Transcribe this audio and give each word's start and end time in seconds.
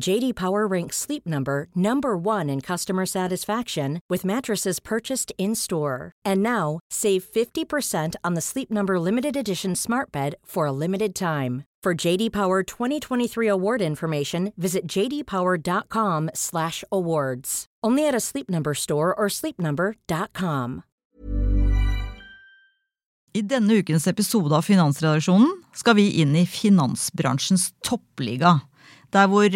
JD 0.00 0.34
Power 0.34 0.66
ranks 0.66 0.96
Sleep 0.96 1.24
Number 1.26 1.68
number 1.74 2.16
1 2.16 2.48
in 2.50 2.60
customer 2.60 3.06
satisfaction 3.06 4.00
with 4.10 4.24
mattresses 4.24 4.80
purchased 4.80 5.32
in-store. 5.38 6.10
And 6.24 6.42
now, 6.42 6.80
save 6.90 7.22
50% 7.24 8.16
on 8.24 8.34
the 8.34 8.40
Sleep 8.40 8.68
Number 8.70 8.98
limited 8.98 9.36
edition 9.36 9.76
Smart 9.76 10.10
Bed 10.10 10.34
for 10.44 10.66
a 10.66 10.72
limited 10.72 11.14
time. 11.14 11.64
For 11.82 11.94
JD 11.94 12.32
Power 12.32 12.62
2023 12.62 13.48
award 13.48 13.80
information, 13.80 14.52
visit 14.58 14.86
jdpower.com/awards. 14.86 17.66
Only 17.82 18.06
at 18.06 18.14
a 18.14 18.20
Sleep 18.20 18.50
Number 18.50 18.74
store 18.74 19.14
or 19.14 19.28
sleepnumber.com. 19.28 20.82
I 23.32 23.42
denne 23.46 23.76
ukens 23.78 24.08
episode 24.10 24.52
av 24.52 24.64
Finansredaksjonen 24.66 25.52
skal 25.78 25.94
vi 25.94 26.08
inn 26.18 26.32
i 26.34 26.42
finansbransjens 26.50 27.68
toppliga, 27.86 28.56
der 29.14 29.28
hvor 29.30 29.46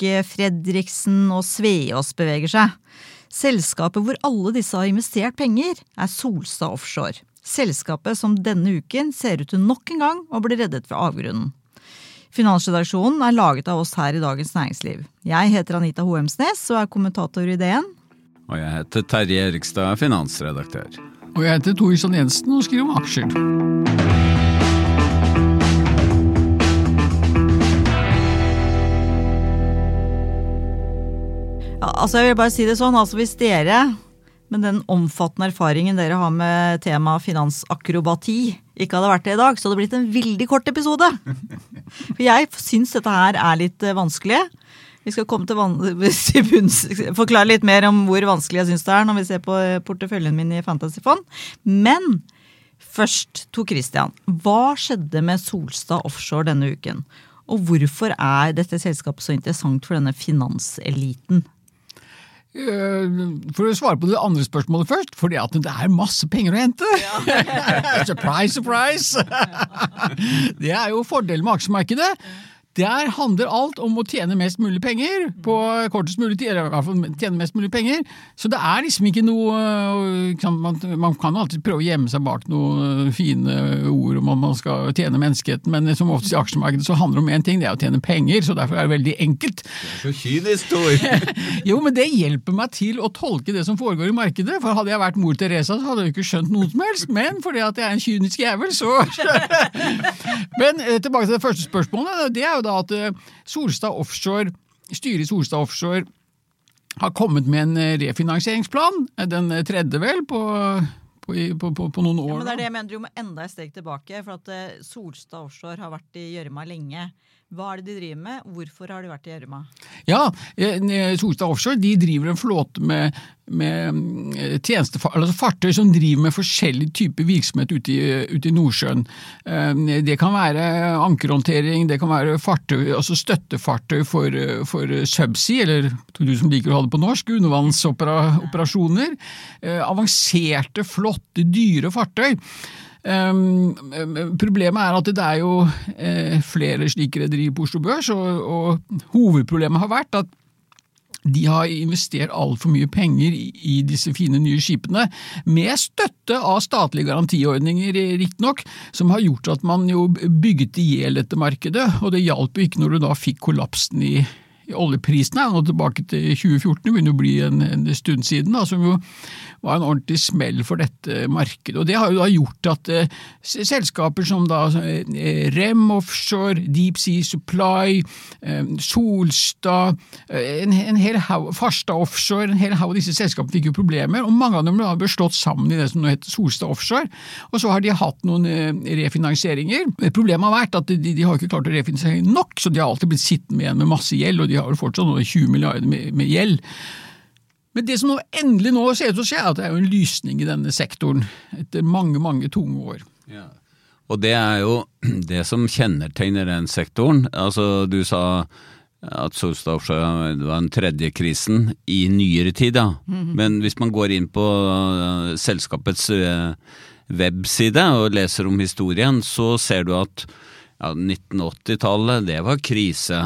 Fredriksen 0.00 1.28
og 1.32 1.44
Sveås 1.46 2.14
beveger 2.16 2.50
seg. 2.50 2.72
Selskapet 3.34 4.04
hvor 4.04 4.18
alle 4.26 4.52
disse 4.54 4.76
har 4.78 4.86
investert 4.86 5.36
penger, 5.38 5.78
er 5.98 6.10
Solstad 6.10 6.74
Offshore. 6.74 7.22
Selskapet 7.44 8.16
som 8.18 8.36
denne 8.40 8.78
uken 8.80 9.12
ser 9.12 9.42
ut 9.42 9.50
til 9.52 9.60
nok 9.60 9.90
en 9.94 10.00
gang 10.04 10.22
å 10.32 10.40
bli 10.44 10.56
reddet 10.60 10.88
fra 10.88 11.02
avgrunnen. 11.08 11.52
Finansredaksjonen 12.34 13.22
er 13.22 13.36
laget 13.36 13.68
av 13.70 13.84
oss 13.84 13.94
her 13.94 14.16
i 14.16 14.22
Dagens 14.22 14.54
Næringsliv. 14.56 15.04
Jeg 15.22 15.52
heter 15.54 15.78
Anita 15.78 16.02
Hoemsnes 16.02 16.64
og 16.72 16.80
er 16.80 16.90
kommentator 16.90 17.46
i 17.46 17.58
DN. 17.60 17.86
Og 18.50 18.58
jeg 18.58 18.74
heter 18.80 19.06
Terje 19.12 19.46
Erikstad, 19.52 19.94
finansredaktør. 20.02 20.98
Og 21.34 21.42
jeg 21.46 21.60
heter 21.60 21.78
Torisson 21.78 22.14
Jensen 22.18 22.58
og 22.58 22.66
skriver 22.66 22.90
om 22.90 22.98
aksjer. 22.98 24.23
Altså 31.90 32.20
jeg 32.20 32.32
vil 32.32 32.38
bare 32.38 32.52
si 32.54 32.66
det 32.68 32.76
sånn, 32.78 32.96
altså 32.98 33.18
Hvis 33.18 33.36
dere, 33.40 33.84
med 34.52 34.62
den 34.66 34.82
omfattende 34.92 35.48
erfaringen 35.50 35.98
dere 35.98 36.18
har 36.20 36.32
med 36.34 36.82
temaet 36.84 37.24
finansakrobati, 37.24 38.40
ikke 38.74 38.98
hadde 38.98 39.12
vært 39.12 39.26
det 39.26 39.34
i 39.36 39.40
dag, 39.40 39.58
så 39.58 39.66
hadde 39.68 39.74
det 39.74 39.82
blitt 39.82 39.96
en 39.98 40.10
veldig 40.14 40.48
kort 40.50 40.68
episode. 40.70 41.08
For 42.10 42.22
jeg 42.22 42.50
syns 42.58 42.94
dette 42.96 43.14
her 43.14 43.38
er 43.40 43.60
litt 43.60 43.86
eh, 43.86 43.96
vanskelig. 43.96 44.40
Vi 45.04 45.12
skal 45.12 45.26
komme 45.28 45.46
til, 45.46 45.58
forklare 47.20 47.50
litt 47.50 47.66
mer 47.66 47.88
om 47.90 48.04
hvor 48.08 48.24
vanskelig 48.28 48.62
jeg 48.62 48.72
syns 48.72 48.86
det 48.86 48.94
er 48.96 49.08
når 49.08 49.18
vi 49.18 49.26
ser 49.28 49.42
på 49.44 49.56
eh, 49.58 49.82
porteføljen 49.84 50.36
min 50.36 50.54
i 50.56 50.62
Fantasyfond. 50.64 51.22
Men 51.64 52.22
først, 52.94 53.46
To 53.54 53.66
Christian. 53.68 54.14
Hva 54.26 54.74
skjedde 54.80 55.22
med 55.24 55.42
Solstad 55.42 56.04
Offshore 56.08 56.48
denne 56.50 56.72
uken? 56.74 57.04
Og 57.52 57.66
hvorfor 57.68 58.14
er 58.16 58.54
dette 58.56 58.78
selskapet 58.80 59.24
så 59.24 59.34
interessant 59.34 59.84
for 59.84 59.98
denne 59.98 60.14
finanseliten? 60.16 61.44
Eh, 62.54 63.06
For 63.56 63.66
å 63.66 63.74
svare 63.74 63.98
på 63.98 64.06
det 64.06 64.20
andre 64.20 64.44
spørsmålet 64.46 64.90
først, 64.92 65.16
fordi 65.18 65.38
at 65.42 65.56
det 65.58 65.70
er 65.70 65.90
masse 65.90 66.28
penger 66.30 66.54
å 66.54 66.60
hente! 66.62 66.90
surprise, 68.10 68.54
surprise! 68.54 69.24
det 70.62 70.70
er 70.70 70.92
jo 70.94 71.02
fordelen 71.06 71.44
med 71.46 71.56
aksjemarkedet. 71.58 72.12
Der 72.74 73.10
handler 73.14 73.50
alt 73.54 73.78
om 73.82 73.94
å 74.00 74.04
tjene 74.08 74.34
mest 74.38 74.58
mulig 74.58 74.80
penger 74.82 75.28
på 75.44 75.54
kortest 75.94 76.18
mulig 76.18 76.38
tid, 76.40 76.50
eller 76.50 76.66
i 76.66 76.72
hvert 76.72 76.86
fall 76.88 77.04
tjene 77.20 77.38
mest 77.38 77.54
mulig 77.54 77.70
penger. 77.70 78.00
Så 78.34 78.50
det 78.50 78.58
er 78.58 78.82
liksom 78.82 79.06
ikke 79.10 79.22
noe 79.22 79.60
man, 80.58 80.80
man 80.98 81.14
kan 81.20 81.36
alltid 81.38 81.62
prøve 81.64 81.82
å 81.82 81.86
gjemme 81.86 82.10
seg 82.10 82.24
bak 82.26 82.48
noen 82.50 83.12
fine 83.14 83.54
ord 83.90 84.18
om 84.18 84.32
at 84.32 84.40
man 84.42 84.56
skal 84.58 84.90
tjene 84.96 85.20
menneskeheten, 85.22 85.70
men 85.70 85.92
som 85.94 86.10
oftest 86.14 86.34
i 86.34 86.38
aksjemarkedet 86.40 86.86
så 86.88 86.96
handler 86.98 87.20
det 87.20 87.24
om 87.24 87.32
én 87.36 87.46
ting, 87.46 87.62
det 87.62 87.68
er 87.70 87.76
å 87.76 87.80
tjene 87.80 88.02
penger, 88.02 88.42
så 88.46 88.56
derfor 88.58 88.80
er 88.80 88.88
det 88.88 88.94
veldig 88.96 89.14
enkelt. 89.28 89.62
Det 89.64 89.70
er 89.70 90.02
Så 90.02 90.14
kynisk, 90.24 90.74
Tor! 90.74 90.90
Jo, 91.68 91.78
men 91.84 91.94
det 91.96 92.08
hjelper 92.10 92.56
meg 92.56 92.72
til 92.74 92.98
å 93.00 93.08
tolke 93.14 93.54
det 93.54 93.62
som 93.68 93.78
foregår 93.80 94.10
i 94.10 94.16
markedet, 94.16 94.58
for 94.62 94.76
hadde 94.76 94.92
jeg 94.92 95.02
vært 95.02 95.20
mor 95.20 95.38
Teresa, 95.38 95.78
så 95.78 95.86
hadde 95.86 96.04
jeg 96.04 96.10
jo 96.10 96.14
ikke 96.16 96.26
skjønt 96.32 96.52
noe 96.52 96.68
som 96.72 96.82
helst, 96.84 97.08
men 97.14 97.40
fordi 97.44 97.62
at 97.64 97.78
jeg 97.78 97.86
er 97.86 97.96
en 97.96 98.02
kynisk 98.02 98.42
jævel, 98.42 98.74
så 98.74 98.90
Men 100.60 100.82
eh, 100.82 100.98
tilbake 101.02 101.28
til 101.28 101.36
det 101.36 101.42
første 101.42 101.64
spørsmålet, 101.66 102.34
det 102.34 102.44
er 102.44 102.58
jo 102.58 102.63
da 102.64 102.78
at 102.82 102.92
eh, 102.94 103.24
Solstad 103.48 103.94
Offshore, 103.94 104.52
styret 104.90 105.24
i 105.24 105.28
Solstad 105.28 105.64
Offshore 105.64 106.04
har 107.00 107.14
kommet 107.16 107.48
med 107.50 107.68
en 107.68 107.80
eh, 107.80 107.96
refinansieringsplan, 108.02 109.06
eh, 109.18 109.28
den 109.30 109.50
tredje 109.66 110.00
vel, 110.02 110.24
på, 110.28 110.40
på, 111.24 111.36
på, 111.60 111.72
på, 111.74 111.90
på 111.90 112.06
noen 112.06 112.22
år. 112.24 112.32
Ja, 112.32 112.38
men 112.40 112.48
det 112.48 112.54
er 112.54 112.62
det 112.62 112.68
jeg 112.68 112.76
mener, 112.78 112.92
Du 112.94 113.04
må 113.04 113.12
enda 113.24 113.46
et 113.46 113.54
steg 113.54 113.74
tilbake. 113.74 114.24
For 114.26 114.38
at 114.38 114.84
Solstad 114.86 115.44
Offshore 115.44 115.80
har 115.82 115.94
vært 115.94 116.20
i 116.20 116.30
gjørma 116.36 116.66
lenge. 116.68 117.10
Hva 117.54 117.70
er 117.72 117.80
det 117.80 117.92
de 117.92 118.00
driver 118.00 118.20
med? 118.24 118.42
Hvorfor 118.56 118.90
har 118.90 119.04
de 119.04 119.10
vært 119.12 119.28
i 119.28 119.32
gjørma? 119.34 119.60
Ja, 120.10 120.24
eh, 120.58 121.14
Solstad 121.20 121.46
Offshore 121.46 121.78
de 121.80 121.92
driver 122.00 122.32
en 122.32 122.38
flåte 122.40 122.82
med, 122.82 123.14
med 123.54 124.34
eh, 124.34 124.56
altså 124.58 125.36
fartøy 125.38 125.70
som 125.76 125.92
driver 125.94 126.26
med 126.26 126.34
forskjellig 126.34 126.88
type 126.96 127.26
virksomhet 127.28 127.70
ute 127.76 127.94
i, 127.94 127.98
ute 128.34 128.50
i 128.50 128.54
Nordsjøen. 128.56 129.04
Eh, 129.46 129.82
Det 130.08 130.18
kan 130.20 130.34
være 130.34 130.66
ankerhåndtering, 131.04 131.86
det 131.90 132.00
kan 132.02 132.10
være 132.10 132.38
fartøy, 132.42 132.88
altså 132.96 133.14
støttefartøy 133.18 134.02
for, 134.08 134.38
for 134.70 134.94
subsea, 135.06 135.62
eller 135.68 135.92
du 136.18 136.34
som 136.36 136.50
liker 136.50 136.72
å 136.72 136.80
ha 136.80 136.86
det 136.86 136.94
på 136.94 137.02
norsk, 137.02 137.34
undervannsoperasjoner. 137.38 139.14
Avanserte, 139.84 140.82
flotte, 140.86 141.46
dyre 141.46 141.90
fartøy. 141.94 142.34
Um, 143.04 143.74
problemet 144.40 144.80
er 144.80 144.96
at 144.96 145.08
det 145.10 145.20
er 145.20 145.42
jo 145.42 145.58
eh, 145.98 146.38
flere 146.40 146.88
slike 146.88 147.20
rederier 147.20 147.52
på 147.52 147.66
Oslo 147.66 147.82
Børs, 147.84 148.08
og, 148.08 148.80
hovedproblemet 149.12 149.82
har 149.82 149.92
vært 149.92 150.22
at 150.22 150.32
de 151.24 151.46
har 151.48 151.68
investert 151.72 152.32
altfor 152.36 152.72
mye 152.72 152.88
penger 152.92 153.32
i 153.32 153.78
disse 153.88 154.12
fine 154.16 154.40
nye 154.40 154.60
skipene, 154.60 155.06
med 155.48 155.72
støtte 155.80 156.36
av 156.36 156.60
statlige 156.64 157.08
garantiordninger, 157.08 157.96
riktignok, 158.20 158.60
som 158.92 159.12
har 159.12 159.24
gjort 159.24 159.54
at 159.56 159.64
man 159.64 159.88
jo 159.88 160.06
bygget 160.12 160.80
i 160.80 160.88
hjel 160.98 161.20
dette 161.20 161.38
markedet, 161.40 161.86
og 162.02 162.12
det 162.12 162.24
hjalp 162.24 162.56
jo 162.56 162.68
ikke 162.68 162.82
når 162.82 162.96
du 162.96 163.04
da 163.06 163.16
fikk 163.16 163.40
kollapsen 163.48 164.04
i, 164.04 164.18
i 164.70 164.76
oljeprisene, 164.76 165.48
nå 165.52 165.64
tilbake 165.66 166.06
til 166.10 166.30
2014, 166.32 166.82
det 166.84 166.94
begynner 166.94 167.14
å 167.14 167.18
bli 167.20 167.34
en, 167.44 167.60
en 167.66 167.84
stund 167.96 168.24
siden, 168.26 168.54
da, 168.56 168.64
som 168.68 168.84
jo 168.84 168.96
var 169.64 169.78
en 169.78 169.86
ordentlig 169.86 170.20
smell 170.20 170.62
for 170.66 170.80
dette 170.80 171.24
markedet. 171.32 171.76
Og 171.80 171.88
Det 171.88 171.96
har 171.98 172.12
jo 172.12 172.20
da 172.20 172.28
gjort 172.30 172.70
at 172.72 172.90
eh, 172.92 173.20
selskaper 173.44 174.26
som 174.28 174.46
da 174.48 174.66
eh, 174.80 175.48
Rem 175.54 175.86
Offshore, 175.94 176.60
Deep 176.74 177.00
Sea 177.00 177.24
Supply, 177.24 178.02
eh, 178.44 178.74
Solstad, 178.84 180.00
eh, 180.28 180.62
en, 180.64 180.72
en 180.72 181.00
hel 181.00 181.20
haug, 181.28 181.50
Farstad 181.56 182.04
Offshore, 182.04 182.50
en 182.50 182.60
hel 182.60 182.76
haug 182.80 182.94
av 182.94 182.98
disse 182.98 183.14
selskapene 183.16 183.56
fikk 183.56 183.70
jo 183.70 183.76
problemer, 183.76 184.24
og 184.24 184.34
mange 184.34 184.60
av 184.60 184.66
dem 184.68 184.78
ble 184.78 185.10
slått 185.10 185.36
sammen 185.36 185.72
i 185.72 185.78
det 185.78 185.90
som 185.92 186.04
nå 186.04 186.12
heter 186.12 186.30
Solstad 186.30 186.70
Offshore. 186.70 187.08
Og 187.52 187.62
så 187.62 187.72
har 187.72 187.82
de 187.84 187.94
hatt 187.94 188.26
noen 188.26 188.46
eh, 188.48 188.70
refinansieringer. 189.02 189.90
Problemet 190.14 190.48
har 190.48 190.56
vært 190.60 190.78
at 190.80 190.92
de, 190.92 191.14
de 191.16 191.26
har 191.26 191.38
ikke 191.38 191.50
klart 191.52 191.70
å 191.70 191.74
refinansiere 191.74 192.22
nok, 192.24 192.56
så 192.60 192.72
de 192.72 192.82
har 192.82 192.92
alltid 192.92 193.12
blitt 193.12 193.24
sittende 193.24 193.66
igjen 193.66 193.80
med 193.80 193.90
masse 193.90 194.16
gjeld, 194.18 194.44
og 194.44 194.52
de 194.52 194.53
har 194.60 194.68
vel 194.70 194.78
fortsatt 194.80 195.08
noe 195.08 195.24
20 195.24 195.50
milliarder 195.52 195.88
med, 195.88 196.12
med 196.16 196.30
gjeld. 196.30 196.62
Men 197.74 197.88
det 197.88 197.98
som 198.00 198.12
nå 198.12 198.20
endelig 198.38 198.72
nå 198.74 198.84
ser 198.94 199.10
ut 199.10 199.18
til 199.18 199.24
å 199.24 199.28
skje, 199.28 199.40
er 199.40 199.50
at 199.50 199.58
det 199.58 199.66
er 199.66 199.74
jo 199.74 199.82
en 199.82 199.90
lysning 199.90 200.40
i 200.42 200.48
denne 200.48 200.74
sektoren 200.74 201.24
etter 201.58 201.86
mange, 201.86 202.22
mange 202.22 202.50
tunge 202.54 202.94
år. 202.94 203.02
Ja. 203.30 203.48
Og 204.12 204.20
det 204.22 204.34
er 204.36 204.62
jo 204.62 204.84
det 205.30 205.42
som 205.48 205.66
kjennetegner 205.70 206.48
den 206.48 206.70
sektoren. 206.70 207.26
Altså, 207.32 207.84
du 207.90 208.02
sa 208.06 208.46
at 209.04 209.36
Solstad 209.36 209.76
Offshore 209.76 210.32
var 210.40 210.62
den 210.62 210.70
tredje 210.72 211.10
krisen 211.12 211.74
i 211.90 212.06
nyere 212.08 212.54
tid, 212.56 212.78
ja. 212.78 212.94
Men 213.04 213.58
hvis 213.60 213.76
man 213.76 213.92
går 213.92 214.14
inn 214.16 214.30
på 214.32 214.44
eh, 214.72 215.34
selskapets 215.36 216.08
eh, 216.14 216.54
webside 217.12 217.84
og 217.98 218.14
leser 218.16 218.48
om 218.48 218.62
historien, 218.62 219.20
så 219.20 219.58
ser 219.60 219.84
du 219.84 219.92
at 219.98 220.24
ja, 220.80 220.94
1980-tallet, 220.94 222.24
det 222.30 222.40
var 222.46 222.62
krise. 222.64 223.20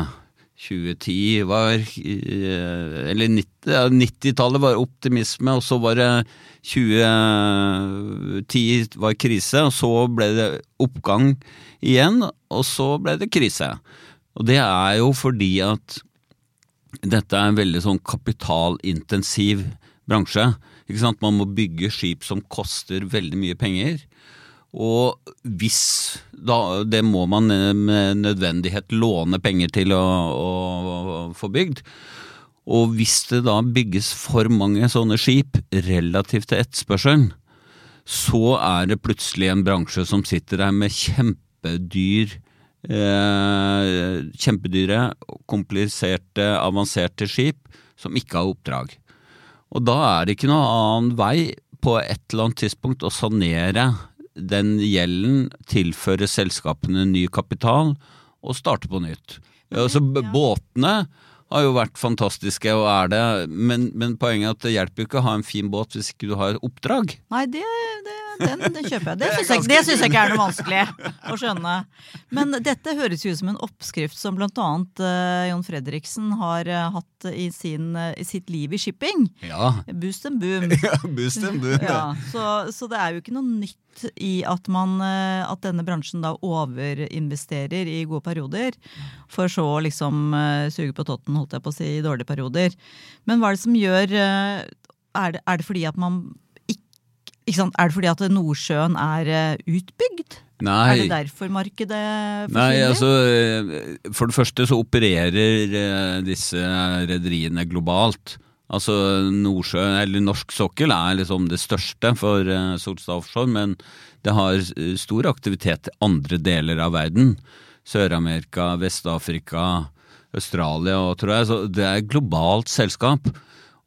2010 0.58 1.44
var 1.46 1.78
eh, 1.78 3.10
Eller 3.12 3.30
90 3.30 3.58
ja, 3.68 3.84
90-tallet 3.92 4.62
var 4.62 4.78
optimisme, 4.80 5.52
og 5.58 5.64
så 5.64 5.78
var 5.82 5.94
det 5.98 6.26
2010 6.68 8.98
var 9.00 9.14
krise, 9.20 9.62
og 9.66 9.72
så 9.74 10.06
ble 10.10 10.26
det 10.36 10.48
oppgang 10.82 11.36
igjen, 11.84 12.22
og 12.24 12.64
så 12.66 12.98
ble 13.02 13.16
det 13.20 13.32
krise. 13.34 13.78
Og 14.38 14.46
det 14.48 14.58
er 14.62 14.94
jo 15.00 15.12
fordi 15.16 15.60
at 15.64 15.86
dette 17.04 17.36
er 17.36 17.46
en 17.50 17.58
veldig 17.58 17.80
sånn 17.84 18.00
kapitalintensiv 18.00 19.58
bransje. 20.08 20.54
Man 21.20 21.36
må 21.36 21.44
bygge 21.52 21.90
skip 21.92 22.24
som 22.24 22.40
koster 22.48 23.04
veldig 23.04 23.38
mye 23.38 23.54
penger. 23.58 23.98
Og 24.76 25.16
hvis 25.42 26.20
da, 26.32 26.84
Det 26.84 27.00
må 27.02 27.24
man 27.26 27.48
med 27.48 28.20
nødvendighet 28.20 28.92
låne 28.92 29.40
penger 29.40 29.72
til 29.72 29.92
å, 29.96 30.04
å, 30.28 31.34
få 31.34 31.48
bygd. 31.50 31.82
Og 32.68 32.92
hvis 32.98 33.24
det 33.30 33.46
da 33.46 33.62
bygges 33.64 34.12
for 34.12 34.48
mange 34.52 34.86
sånne 34.92 35.16
skip 35.18 35.56
relativt 35.72 36.50
til 36.52 36.60
etterspørselen, 36.60 37.30
så 38.04 38.58
er 38.60 38.88
det 38.88 39.00
plutselig 39.04 39.48
en 39.52 39.64
bransje 39.64 40.04
som 40.08 40.22
sitter 40.24 40.60
der 40.62 40.72
med 40.72 40.92
kjempedyr 40.92 42.36
eh, 42.88 44.20
Kjempedyre, 44.38 45.00
kompliserte, 45.48 46.46
avanserte 46.60 47.28
skip 47.28 47.68
som 47.98 48.16
ikke 48.16 48.38
har 48.38 48.52
oppdrag. 48.52 48.94
Og 49.74 49.84
da 49.84 49.96
er 50.12 50.28
det 50.28 50.36
ikke 50.36 50.48
noen 50.52 50.68
annen 50.68 51.16
vei 51.18 51.56
på 51.84 51.98
et 52.00 52.22
eller 52.32 52.48
annet 52.48 52.62
tidspunkt 52.64 53.04
å 53.04 53.12
sanere 53.12 53.90
den 54.38 54.76
gjelden, 54.82 55.48
tilføre 55.68 56.28
selskapene 56.30 57.06
ny 57.10 57.26
kapital 57.32 57.94
og 58.42 58.56
starte 58.58 58.90
på 58.90 59.02
nytt. 59.02 59.38
Altså, 59.74 60.00
båtene 60.00 61.08
har 61.48 61.64
jo 61.64 61.74
vært 61.76 61.96
fantastiske 62.00 62.72
og 62.76 62.86
er 62.90 63.10
det, 63.12 63.24
men, 63.48 63.88
men 63.96 64.16
poenget 64.20 64.50
er 64.50 64.54
at 64.56 64.64
det 64.66 64.74
hjelper 64.74 65.02
jo 65.02 65.08
ikke 65.08 65.20
å 65.22 65.26
ha 65.30 65.36
en 65.38 65.46
fin 65.46 65.70
båt 65.72 65.96
hvis 65.96 66.12
ikke 66.12 66.28
du 66.28 66.34
har 66.36 66.54
et 66.54 66.64
oppdrag. 66.66 67.14
Nei, 67.32 67.44
det, 67.48 67.64
det, 68.04 68.16
den, 68.42 68.64
den 68.66 68.84
kjøper 68.84 69.14
jeg. 69.14 69.18
Det 69.22 69.30
syns 69.38 69.50
jeg, 69.50 69.68
det 69.70 69.78
synes 69.86 70.02
jeg 70.02 70.12
ikke 70.12 70.24
er 70.26 70.34
noe 70.34 70.42
vanskelig 70.46 70.82
å 71.32 71.38
skjønne. 71.40 71.74
Men 72.36 72.58
dette 72.64 72.96
høres 72.98 73.24
ut 73.24 73.40
som 73.40 73.52
en 73.54 73.60
oppskrift 73.64 74.20
som 74.20 74.38
annet 74.38 75.02
uh, 75.02 75.48
Jon 75.48 75.64
Fredriksen 75.66 76.30
har 76.42 76.68
uh, 76.68 76.98
hatt 76.98 77.30
i, 77.32 77.48
sin, 77.54 77.90
uh, 77.96 78.12
i, 78.12 78.28
sitt 78.28 78.52
liv 78.52 78.76
i 78.76 78.80
shipping. 78.80 79.26
Ja. 79.48 79.72
Boost 79.88 80.28
and 80.28 80.42
boom. 80.42 80.68
ja, 80.84 81.00
boost 81.04 81.44
and 81.48 81.64
boom. 81.64 81.80
Ja, 81.80 82.12
så, 82.32 82.44
så 82.74 82.90
det 82.92 83.00
er 83.00 83.16
jo 83.16 83.24
ikke 83.24 83.36
noe 83.38 83.46
nytt 83.48 83.78
i 84.16 84.42
at, 84.48 84.68
man, 84.72 84.98
at 85.02 85.62
denne 85.64 85.84
bransjen 85.86 86.24
da 86.24 86.34
overinvesterer 86.44 87.90
i 87.90 88.02
gode 88.08 88.24
perioder, 88.26 88.76
for 89.30 89.50
så 89.52 89.66
å 89.76 89.82
liksom 89.84 90.34
suge 90.74 90.94
på 90.96 91.06
totten, 91.08 91.36
holdt 91.38 91.56
jeg 91.56 91.64
på 91.64 91.72
å 91.72 91.76
si, 91.76 91.88
i 91.98 92.04
dårlige 92.04 92.30
perioder. 92.30 92.76
Men 93.28 93.40
hva 93.40 93.52
er 93.52 93.58
det 93.58 93.64
som 93.64 93.78
gjør 93.78 94.18
Er 94.18 95.32
det, 95.34 95.40
er 95.42 95.58
det 95.58 95.66
fordi 95.66 95.86
at 95.88 95.96
man 95.98 96.20
er 97.48 97.88
det 97.88 97.94
fordi 97.94 98.10
at 98.10 98.22
Nordsjøen 98.32 98.96
er 99.00 99.30
eh, 99.32 99.62
utbygd? 99.66 100.38
Nei. 100.66 100.90
Er 100.90 101.00
det 101.02 101.10
derfor 101.12 101.52
markedet 101.54 102.02
forsvinner? 102.50 102.56
Nei, 102.58 102.82
altså 102.82 103.10
eh, 103.30 104.12
For 104.12 104.28
det 104.30 104.36
første 104.36 104.66
så 104.66 104.80
opererer 104.82 105.78
eh, 105.78 106.18
disse 106.26 106.58
rederiene 107.08 107.64
globalt. 107.70 108.36
Altså 108.68 108.92
Nordsjø, 109.32 109.80
eller 110.02 110.20
norsk 110.20 110.52
sokkel 110.52 110.92
er 110.92 111.22
liksom 111.22 111.46
det 111.48 111.56
største 111.62 112.10
for 112.20 112.44
Solstad 112.76 113.22
Offshore, 113.22 113.48
men 113.48 113.78
det 114.26 114.34
har 114.36 114.60
stor 115.00 115.30
aktivitet 115.30 115.88
i 115.88 115.94
andre 116.04 116.36
deler 116.36 116.82
av 116.84 116.92
verden. 116.92 117.38
Sør-Amerika, 117.88 118.74
Vest-Afrika, 118.76 119.88
Australia 120.36 120.98
og 121.00 121.16
tror 121.20 121.32
jeg. 121.34 121.46
Så 121.48 121.56
det 121.72 121.84
er 121.86 121.96
et 122.00 122.10
globalt 122.10 122.68
selskap. 122.72 123.28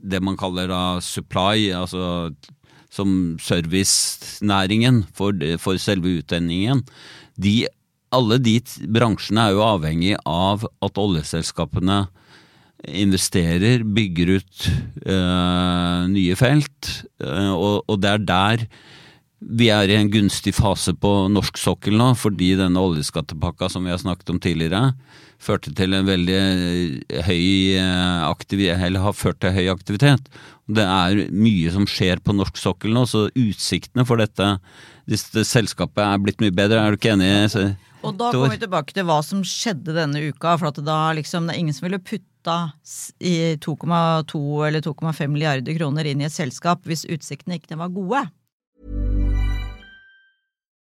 det 0.00 0.20
man 0.24 0.38
kaller 0.40 0.70
da 0.70 0.82
supply, 1.04 1.70
altså 1.76 2.30
som 2.90 3.36
servicenæringen 3.38 5.04
for, 5.14 5.36
for 5.62 5.78
selve 5.78 6.18
utdenningen, 6.20 6.82
de 7.38 7.68
alle 8.10 8.40
de 8.42 8.56
bransjene 8.90 9.44
er 9.46 9.54
jo 9.54 9.62
avhengig 9.62 10.16
av 10.26 10.64
at 10.82 10.98
oljeselskapene 10.98 12.02
investerer, 12.80 13.84
bygger 13.84 14.32
ut 14.40 14.66
eh, 15.04 16.08
nye 16.10 16.38
felt, 16.38 16.90
eh, 17.22 17.52
og, 17.52 17.84
og, 17.86 18.00
det 18.02 18.10
er 18.10 18.24
der 18.24 18.64
vi 19.40 19.70
er 19.72 19.88
i 19.88 19.96
en 19.96 20.10
gunstig 20.12 20.52
fase 20.56 20.92
på 20.92 21.10
norsk 21.32 21.58
sokkel 21.58 21.96
nå, 21.96 22.12
fordi 22.18 22.52
denne 22.60 22.80
oljeskattepakka 22.80 23.70
som 23.72 23.86
vi 23.86 23.92
har 23.94 24.00
snakket 24.02 24.32
om 24.34 24.40
tidligere, 24.42 24.92
førte 25.40 25.72
til 25.72 25.96
en 25.96 26.04
veldig 26.04 26.40
høy 27.24 27.78
aktivitet, 28.28 28.82
eller 28.84 29.06
har 29.06 29.16
ført 29.16 29.40
til 29.40 29.54
høy 29.56 29.70
aktivitet. 29.72 30.28
Det 30.70 30.84
er 30.84 31.22
mye 31.32 31.72
som 31.72 31.88
skjer 31.88 32.20
på 32.20 32.36
norsk 32.36 32.60
sokkel 32.60 32.92
nå, 32.94 33.06
så 33.08 33.28
utsiktene 33.32 34.04
for 34.06 34.20
dette, 34.20 34.52
dette 35.08 35.46
selskapet 35.48 36.04
er 36.04 36.20
blitt 36.20 36.44
mye 36.44 36.54
bedre. 36.54 36.82
Er 36.84 36.92
du 36.92 37.00
ikke 37.00 37.16
enig? 37.16 37.32
Så 37.54 37.70
og 38.00 38.16
da 38.16 38.30
kommer 38.32 38.54
vi 38.54 38.60
tilbake 38.62 38.94
til 38.96 39.04
hva 39.08 39.18
som 39.24 39.42
skjedde 39.44 39.96
denne 39.96 40.22
uka. 40.30 40.54
For 40.60 40.70
at 40.70 40.80
da 40.84 41.00
liksom, 41.16 41.48
det 41.48 41.56
er 41.56 41.62
ingen 41.64 41.76
som 41.76 41.88
ville 41.88 42.00
putta 42.00 42.58
2,2 42.80 44.40
eller 44.68 44.84
2,5 44.84 45.26
milliarder 45.28 45.76
kroner 45.76 46.08
inn 46.08 46.22
i 46.22 46.28
et 46.28 46.36
selskap 46.36 46.86
hvis 46.88 47.04
utsiktene 47.08 47.60
ikke 47.60 47.80
var 47.80 47.92
gode. 47.92 48.22